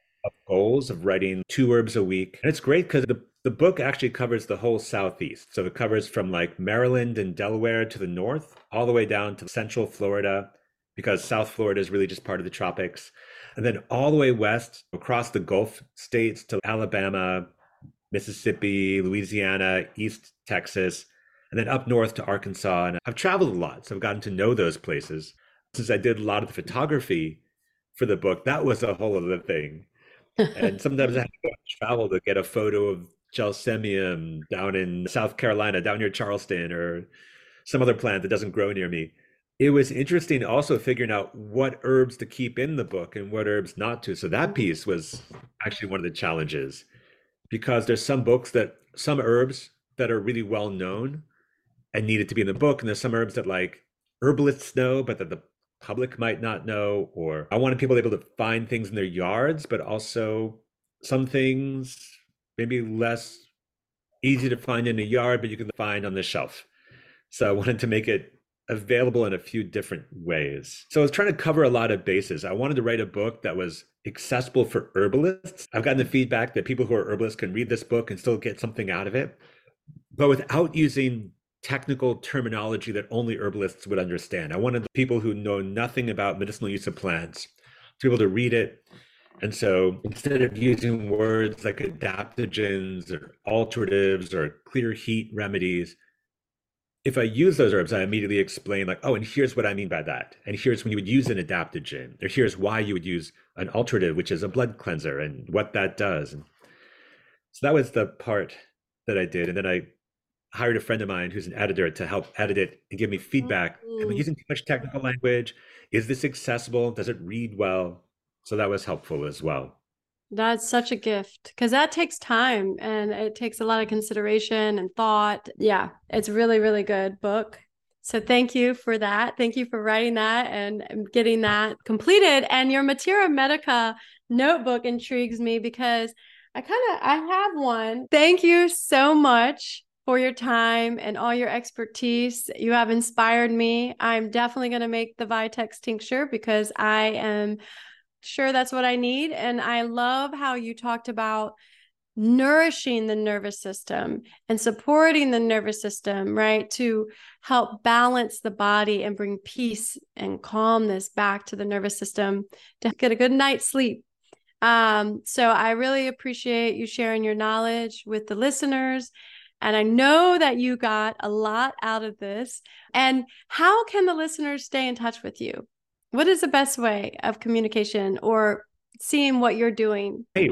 Goals 0.47 0.91
of 0.91 1.05
writing 1.05 1.43
two 1.49 1.73
herbs 1.73 1.97
a 1.97 2.05
week, 2.05 2.39
and 2.43 2.51
it's 2.51 2.61
great 2.61 2.87
because 2.87 3.05
the 3.07 3.23
the 3.45 3.51
book 3.51 3.79
actually 3.79 4.11
covers 4.11 4.47
the 4.47 4.57
whole 4.57 4.79
southeast. 4.79 5.55
So 5.55 5.67
it 5.67 5.75
covers 5.75 6.09
from 6.09 6.31
like 6.31 6.59
Maryland 6.59 7.19
and 7.19 7.35
Delaware 7.35 7.85
to 7.85 7.99
the 7.99 8.07
north, 8.07 8.59
all 8.73 8.87
the 8.87 8.93
way 8.93 9.05
down 9.05 9.37
to 9.37 9.49
central 9.49 9.87
Florida, 9.87 10.51
because 10.97 11.23
South 11.23 11.51
Florida 11.51 11.81
is 11.81 11.91
really 11.91 12.07
just 12.07 12.25
part 12.25 12.41
of 12.41 12.45
the 12.45 12.51
tropics, 12.51 13.13
and 13.57 13.65
then 13.65 13.83
all 13.91 14.11
the 14.11 14.17
way 14.17 14.33
west 14.33 14.85
across 14.93 15.31
the 15.31 15.41
Gulf 15.41 15.83
states 15.95 16.45
to 16.45 16.61
Alabama, 16.65 17.47
Mississippi, 18.13 19.03
Louisiana, 19.03 19.85
East 19.97 20.33
Texas 20.47 21.07
and 21.55 21.61
then 21.61 21.73
up 21.73 21.87
north 21.87 22.15
to 22.15 22.25
Arkansas. 22.25 22.87
And 22.87 22.99
I've 23.07 23.15
traveled 23.15 23.55
a 23.55 23.59
lot, 23.59 23.87
so 23.87 23.95
I've 23.95 24.01
gotten 24.01 24.21
to 24.23 24.31
know 24.33 24.55
those 24.55 24.77
places. 24.77 25.35
Since 25.73 25.89
I 25.89 25.97
did 25.97 26.19
a 26.19 26.25
lot 26.25 26.43
of 26.43 26.49
the 26.49 26.53
photography 26.53 27.43
for 27.95 28.07
the 28.07 28.17
book, 28.17 28.45
that 28.45 28.65
was 28.65 28.83
a 28.83 28.95
whole 28.95 29.17
other 29.17 29.39
thing. 29.39 29.87
and 30.37 30.81
sometimes 30.81 31.17
I 31.17 31.21
have 31.21 31.29
to 31.29 31.51
travel 31.79 32.09
to 32.09 32.19
get 32.27 32.37
a 32.37 32.43
photo 32.43 32.87
of 32.87 33.07
Gelsemium 33.33 34.41
down 34.51 34.75
in 34.75 35.07
South 35.07 35.37
Carolina, 35.37 35.81
down 35.81 36.01
near 36.01 36.11
Charleston, 36.11 36.73
or 36.73 37.07
some 37.65 37.81
other 37.81 37.95
plant 37.95 38.23
that 38.23 38.31
doesn't 38.31 38.51
grow 38.51 38.73
near 38.73 38.89
me. 38.89 39.13
It 39.61 39.71
was 39.71 39.93
interesting 39.93 40.45
also 40.45 40.77
figuring 40.77 41.13
out 41.13 41.33
what 41.37 41.79
herbs 41.85 42.17
to 42.17 42.27
keep 42.27 42.59
in 42.59 42.75
the 42.75 42.85
book 42.85 43.15
and 43.15 43.31
what 43.31 43.47
herbs 43.47 43.77
not 43.77 44.03
to. 44.03 44.17
So 44.17 44.27
that 44.27 44.57
piece 44.57 44.87
was 44.89 45.23
actually 45.65 45.91
one 45.91 46.01
of 46.01 46.05
the 46.05 46.11
challenges 46.11 46.85
because 47.49 47.87
there's 47.87 48.05
some 48.05 48.25
books 48.25 48.51
that 48.51 48.75
some 48.97 49.21
herbs 49.21 49.71
that 49.99 50.11
are 50.11 50.19
really 50.19 50.43
well 50.43 50.69
known 50.69 51.23
and 51.95 52.07
needed 52.07 52.29
to 52.29 52.35
be 52.35 52.41
in 52.43 52.47
the 52.47 52.55
book. 52.55 52.83
And 52.83 52.89
there's 52.89 53.01
some 53.01 53.15
herbs 53.15 53.35
that 53.35 53.47
like 53.47 53.79
herbalists 54.21 54.77
know, 54.77 55.03
but 55.03 55.19
that 55.19 55.31
the 55.31 55.43
public 55.81 56.19
might 56.19 56.43
not 56.43 56.67
know. 56.67 57.09
Or 57.15 57.49
I 57.51 57.57
wanted 57.57 57.79
people 57.79 57.97
able 57.97 58.11
to 58.11 58.23
find 58.37 58.69
things 58.69 58.89
in 58.89 58.95
their 58.95 59.05
yards, 59.05 59.65
but 59.65 59.81
also 59.81 60.59
some 61.03 61.27
things 61.27 61.99
maybe 62.59 62.83
less 62.83 63.39
easy 64.23 64.49
to 64.49 64.57
find 64.57 64.89
in 64.89 64.99
a 64.99 65.03
yard, 65.03 65.41
but 65.41 65.51
you 65.51 65.57
can 65.57 65.71
find 65.77 66.05
on 66.05 66.15
the 66.15 66.23
shelf. 66.23 66.67
So 67.31 67.49
I 67.49 67.53
wanted 67.53 67.79
to 67.81 67.87
make 67.87 68.09
it 68.09 68.33
available 68.71 69.27
in 69.27 69.35
a 69.35 69.39
few 69.39 69.63
different 69.63 70.05
ways. 70.11 70.87
So 70.91 71.01
I 71.01 71.03
was 71.03 71.11
trying 71.11 71.29
to 71.29 71.37
cover 71.37 71.63
a 71.65 71.69
lot 71.69 71.91
of 71.91 72.05
bases. 72.05 72.45
I 72.45 72.53
wanted 72.53 72.77
to 72.77 72.83
write 72.83 73.01
a 73.01 73.07
book 73.07 73.43
that 73.43 73.57
was 73.57 73.85
accessible 74.07 74.65
for 74.65 74.91
herbalists. 74.95 75.69
I've 75.75 75.83
gotten 75.83 75.99
the 75.99 76.05
feedback 76.05 76.55
that 76.55 76.65
people 76.65 76.87
who 76.87 76.95
are 76.95 77.05
herbalists 77.05 77.37
can 77.37 77.53
read 77.53 77.69
this 77.69 77.85
book 77.85 78.11
and 78.11 78.19
still 78.19 78.39
get 78.39 78.61
something 78.61 78.91
out 78.91 79.07
of 79.07 79.15
it, 79.15 79.39
but 80.17 80.29
without 80.29 80.75
using 80.75 81.33
technical 81.65 82.17
terminology 82.17 82.93
that 82.93 83.09
only 83.11 83.37
herbalists 83.37 83.87
would 83.87 83.99
understand. 83.99 84.53
I 84.53 84.59
wanted 84.59 84.87
people 84.95 85.19
who 85.19 85.35
know 85.35 85.61
nothing 85.61 86.11
about 86.11 86.39
medicinal 86.39 86.69
use 86.69 86.87
of 86.87 86.95
plants 86.95 87.49
to 88.01 88.09
be 88.09 88.15
able 88.15 88.19
to 88.19 88.29
read 88.29 88.53
it. 88.53 88.85
And 89.43 89.53
so 89.53 89.99
instead 90.05 90.43
of 90.43 90.57
using 90.57 91.11
words 91.11 91.65
like 91.65 91.79
adaptogens 91.79 93.11
or 93.11 93.35
alteratives 93.49 94.33
or 94.33 94.61
clear 94.67 94.93
heat 94.93 95.31
remedies, 95.35 95.97
if 97.05 97.19
I 97.19 97.23
use 97.23 97.57
those 97.57 97.75
herbs, 97.75 97.93
I 97.93 98.03
immediately 98.03 98.39
explain, 98.39 98.87
like, 98.87 99.01
oh, 99.03 99.15
and 99.15 99.25
here's 99.25 99.57
what 99.57 99.67
I 99.67 99.75
mean 99.75 99.89
by 99.89 100.03
that. 100.03 100.37
And 100.47 100.59
here's 100.59 100.85
when 100.85 100.91
you 100.91 100.97
would 100.97 101.09
use 101.09 101.29
an 101.29 101.37
adaptogen, 101.39 102.23
or 102.23 102.29
here's 102.29 102.57
why 102.57 102.79
you 102.81 102.95
would 102.95 103.05
use 103.05 103.33
an 103.57 103.69
alterative, 103.71 104.17
which 104.17 104.31
is 104.31 104.43
a 104.43 104.49
blood 104.49 104.79
cleanser, 104.79 105.19
and 105.19 105.47
what 105.53 105.75
that 105.75 105.97
does. 105.97 106.33
And 106.33 106.45
so 107.53 107.67
that 107.67 107.75
was 107.75 107.91
the 107.91 108.07
part 108.07 108.57
that 109.07 109.19
I 109.19 109.27
did. 109.27 109.49
And 109.49 109.57
then 109.57 109.67
I 109.67 109.83
hired 110.55 110.77
a 110.77 110.81
friend 110.81 111.03
of 111.03 111.09
mine 111.09 111.33
who's 111.33 111.49
an 111.49 111.55
editor 111.55 111.91
to 111.91 112.07
help 112.07 112.29
edit 112.39 112.57
it 112.57 112.81
and 112.91 112.99
give 112.99 113.11
me 113.11 113.19
feedback. 113.19 113.83
Mm-hmm. 113.83 114.03
Am 114.05 114.11
I 114.11 114.13
using 114.13 114.37
too 114.37 114.45
much 114.49 114.65
technical 114.65 115.01
language? 115.01 115.53
Is 115.91 116.07
this 116.07 116.25
accessible? 116.25 116.93
Does 116.93 117.09
it 117.09 117.19
read 117.21 117.59
well? 117.59 118.05
So 118.45 118.57
that 118.57 118.69
was 118.69 118.85
helpful 118.85 119.27
as 119.27 119.43
well. 119.43 119.81
That's 120.31 120.69
such 120.69 120.93
a 120.93 120.97
gift 120.97 121.53
because 121.55 121.73
that 121.73 121.91
takes 121.91 122.19
time 122.19 122.77
and 122.79 123.11
it 123.11 123.35
takes 123.35 123.61
a 123.61 123.65
lot 123.65 123.83
of 123.83 123.89
consideration 123.89 124.79
and 124.79 124.91
thought. 124.97 125.49
Yeah, 125.59 125.91
it's 126.09 126.29
really, 126.29 126.61
really 126.61 126.85
good 126.85 127.21
book. 127.21 127.59
So 128.03 128.21
thank 128.21 128.55
you 128.55 128.75
for 128.75 128.97
that. 128.97 129.37
Thank 129.37 129.57
you 129.57 129.67
for 129.67 129.83
writing 129.83 130.15
that 130.15 130.47
and 130.47 130.85
getting 131.13 131.41
that 131.41 131.77
completed. 131.85 132.47
And 132.49 132.71
your 132.71 132.83
Materia 132.85 133.29
Medica 133.29 133.97
notebook 134.31 134.85
intrigues 134.85 135.41
me 135.41 135.59
because 135.59 136.15
I 136.55 136.61
kind 136.61 136.83
of 136.93 136.99
I 137.03 137.15
have 137.17 137.51
one. 137.55 138.07
Thank 138.09 138.45
you 138.45 138.69
so 138.69 139.15
much 139.15 139.85
for 140.05 140.19
your 140.19 140.33
time 140.33 140.99
and 141.01 141.17
all 141.17 141.35
your 141.35 141.49
expertise. 141.49 142.51
You 142.57 142.73
have 142.73 142.91
inspired 142.91 143.51
me. 143.51 143.95
I'm 143.99 144.31
definitely 144.31 144.69
going 144.69 144.83
to 144.83 144.89
make 144.89 145.17
the 145.17 145.27
Vitex 145.27 145.81
tincture 145.81 146.27
because 146.27 146.73
I 146.77 147.07
am 147.07 147.59
sure 148.21 148.53
that's 148.53 148.73
what 148.73 148.85
I 148.85 148.97
need. 148.97 149.33
And 149.33 149.61
I 149.61 149.83
love 149.83 150.33
how 150.35 150.55
you 150.55 150.75
talked 150.75 151.09
about 151.09 151.55
nourishing 152.17 153.07
the 153.07 153.17
nervous 153.17 153.61
system 153.61 154.23
and 154.49 154.61
supporting 154.61 155.31
the 155.31 155.41
nervous 155.41 155.83
system, 155.83 156.37
right? 156.37 156.71
To 156.71 157.09
help 157.41 157.83
balance 157.83 158.41
the 158.41 158.51
body 158.53 159.03
and 159.03 159.17
bring 159.17 159.39
peace 159.39 159.99
and 160.15 160.41
calmness 160.41 161.09
back 161.09 161.47
to 161.47 161.57
the 161.57 161.65
nervous 161.65 161.99
system 161.99 162.45
to 162.83 162.91
get 162.91 163.11
a 163.11 163.17
good 163.17 163.33
night's 163.33 163.69
sleep. 163.69 164.05
Um, 164.63 165.23
so 165.25 165.51
I 165.51 165.73
really 165.73 166.09
appreciate 166.09 166.77
you 166.77 166.87
sharing 166.87 167.25
your 167.25 167.35
knowledge 167.35 168.05
with 168.07 168.27
the 168.27 168.37
listeners. 168.37 169.11
And 169.65 169.75
I 169.75 169.83
know 169.83 170.39
that 170.39 170.59
you 170.59 170.77
got 170.77 171.17
a 171.21 171.31
lot 171.31 171.75
out 171.81 172.05
of 172.05 172.19
this. 172.19 172.61
And 172.93 173.25
how 173.49 173.87
can 173.87 174.05
the 174.05 174.12
listeners 174.12 174.67
stay 174.67 174.87
in 174.87 174.95
touch 174.95 175.23
with 175.23 175.41
you? 175.41 175.67
What 176.11 176.29
is 176.29 176.43
the 176.43 176.49
best 176.49 176.77
way 176.77 177.17
of 177.23 177.41
communication 177.41 178.19
or 178.23 178.67
seeing 179.01 179.41
what 179.41 179.57
you're 179.57 179.71
doing? 179.71 180.27
Hey, 180.35 180.51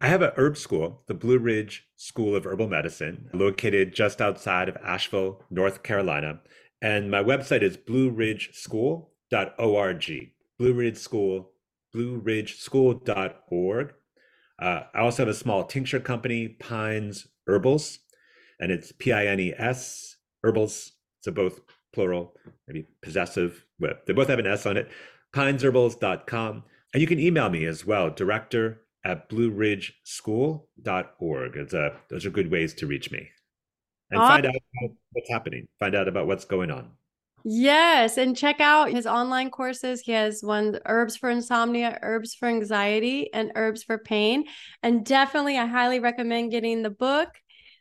I 0.00 0.06
have 0.06 0.22
a 0.22 0.32
herb 0.36 0.56
school, 0.56 1.02
the 1.08 1.14
Blue 1.14 1.38
Ridge 1.38 1.86
School 1.96 2.34
of 2.34 2.46
Herbal 2.46 2.68
Medicine, 2.68 3.28
located 3.34 3.94
just 3.94 4.22
outside 4.22 4.70
of 4.70 4.78
Asheville, 4.82 5.44
North 5.50 5.82
Carolina. 5.82 6.40
And 6.80 7.10
my 7.10 7.22
website 7.22 7.60
is 7.60 7.76
blueridgeschool.org. 7.76 10.30
Blue 10.58 10.72
Ridge 10.72 10.96
School, 10.96 11.52
blueridgeschool.org. 11.94 13.94
Uh, 14.58 14.80
I 14.94 15.00
also 15.00 15.22
have 15.22 15.28
a 15.28 15.34
small 15.34 15.64
tincture 15.64 16.00
company, 16.00 16.48
Pines 16.48 17.26
Herbals, 17.50 17.98
and 18.58 18.72
it's 18.72 18.92
P 18.92 19.12
I 19.12 19.26
N 19.26 19.40
E 19.40 19.52
S 19.56 20.16
Herbals. 20.42 20.92
So 21.20 21.32
both 21.32 21.60
plural, 21.92 22.34
maybe 22.66 22.86
possessive. 23.02 23.64
But 23.78 24.06
they 24.06 24.12
both 24.12 24.28
have 24.28 24.38
an 24.38 24.46
S 24.46 24.66
on 24.66 24.76
it. 24.76 24.88
Pinesherbals.com. 25.34 26.64
And 26.92 27.00
you 27.00 27.06
can 27.06 27.20
email 27.20 27.48
me 27.50 27.64
as 27.66 27.86
well, 27.86 28.10
director 28.10 28.80
at 29.04 29.30
blueridgeschool.org. 29.30 31.56
It's 31.56 31.74
a, 31.74 31.96
those 32.08 32.26
are 32.26 32.30
good 32.30 32.50
ways 32.50 32.74
to 32.74 32.86
reach 32.86 33.12
me 33.12 33.30
and 34.10 34.20
find 34.20 34.46
out 34.46 34.54
what's 35.12 35.30
happening, 35.30 35.68
find 35.78 35.94
out 35.94 36.08
about 36.08 36.26
what's 36.26 36.44
going 36.44 36.70
on. 36.70 36.90
Yes, 37.42 38.18
and 38.18 38.36
check 38.36 38.60
out 38.60 38.90
his 38.90 39.06
online 39.06 39.50
courses. 39.50 40.02
He 40.02 40.12
has 40.12 40.42
one 40.42 40.78
herbs 40.84 41.16
for 41.16 41.30
insomnia, 41.30 41.98
herbs 42.02 42.34
for 42.34 42.48
anxiety, 42.48 43.32
and 43.32 43.52
herbs 43.54 43.82
for 43.82 43.96
pain. 43.96 44.44
And 44.82 45.04
definitely, 45.06 45.56
I 45.56 45.64
highly 45.66 46.00
recommend 46.00 46.50
getting 46.50 46.82
the 46.82 46.90
book, 46.90 47.30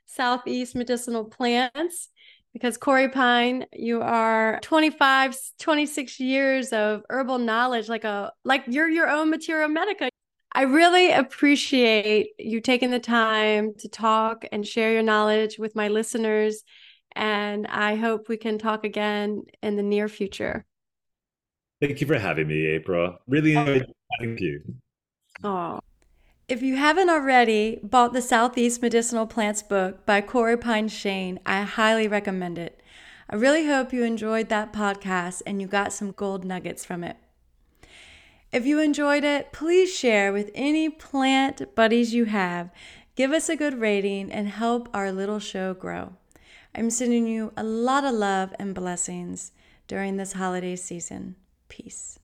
Southeast 0.05 0.75
Medicinal 0.75 1.25
Plants 1.25 2.09
because 2.53 2.77
CoreyPine, 2.77 3.65
you 3.73 4.01
are 4.01 4.59
25, 4.61 5.35
26 5.59 6.19
years 6.19 6.71
of 6.71 7.03
herbal 7.09 7.37
knowledge, 7.39 7.89
like 7.89 8.05
a 8.05 8.31
like 8.45 8.63
you're 8.67 8.89
your 8.89 9.09
own 9.09 9.29
Materia 9.29 9.67
Medica. 9.67 10.09
I 10.51 10.63
really 10.63 11.11
appreciate 11.11 12.29
you 12.39 12.59
taking 12.61 12.89
the 12.91 12.99
time 12.99 13.73
to 13.79 13.89
talk 13.89 14.45
and 14.51 14.65
share 14.65 14.93
your 14.93 15.03
knowledge 15.03 15.59
with 15.59 15.75
my 15.75 15.89
listeners. 15.89 16.63
And 17.19 17.67
I 17.67 17.95
hope 17.95 18.29
we 18.29 18.37
can 18.37 18.57
talk 18.57 18.85
again 18.85 19.43
in 19.61 19.75
the 19.75 19.83
near 19.83 20.07
future. 20.07 20.63
Thank 21.81 21.99
you 21.99 22.07
for 22.07 22.17
having 22.17 22.47
me, 22.47 22.65
April. 22.65 23.17
Really 23.27 23.57
oh. 23.57 23.59
enjoyed 23.59 23.93
talking 24.17 24.37
to 24.37 24.43
you. 24.45 24.61
Oh. 25.43 25.79
If 26.47 26.61
you 26.61 26.77
haven't 26.77 27.09
already 27.09 27.81
bought 27.83 28.13
the 28.13 28.21
Southeast 28.21 28.81
Medicinal 28.81 29.27
Plants 29.27 29.61
book 29.61 30.05
by 30.05 30.21
CoreyPine 30.21 30.89
Shane, 30.89 31.41
I 31.45 31.63
highly 31.63 32.07
recommend 32.07 32.57
it. 32.57 32.79
I 33.29 33.35
really 33.35 33.67
hope 33.67 33.91
you 33.91 34.05
enjoyed 34.05 34.47
that 34.47 34.71
podcast 34.71 35.41
and 35.45 35.59
you 35.59 35.67
got 35.67 35.91
some 35.91 36.13
gold 36.13 36.45
nuggets 36.45 36.85
from 36.85 37.03
it. 37.03 37.17
If 38.53 38.65
you 38.65 38.79
enjoyed 38.79 39.25
it, 39.25 39.51
please 39.51 39.93
share 39.93 40.31
with 40.31 40.51
any 40.55 40.89
plant 40.89 41.75
buddies 41.75 42.13
you 42.13 42.25
have. 42.25 42.71
Give 43.17 43.33
us 43.33 43.49
a 43.49 43.57
good 43.57 43.81
rating 43.81 44.31
and 44.31 44.47
help 44.47 44.87
our 44.93 45.11
little 45.11 45.39
show 45.39 45.73
grow. 45.73 46.13
I'm 46.79 46.89
sending 46.89 47.27
you 47.27 47.51
a 47.57 47.63
lot 47.63 48.05
of 48.05 48.13
love 48.13 48.55
and 48.57 48.73
blessings 48.73 49.51
during 49.89 50.15
this 50.15 50.31
holiday 50.31 50.77
season. 50.77 51.35
Peace. 51.67 52.17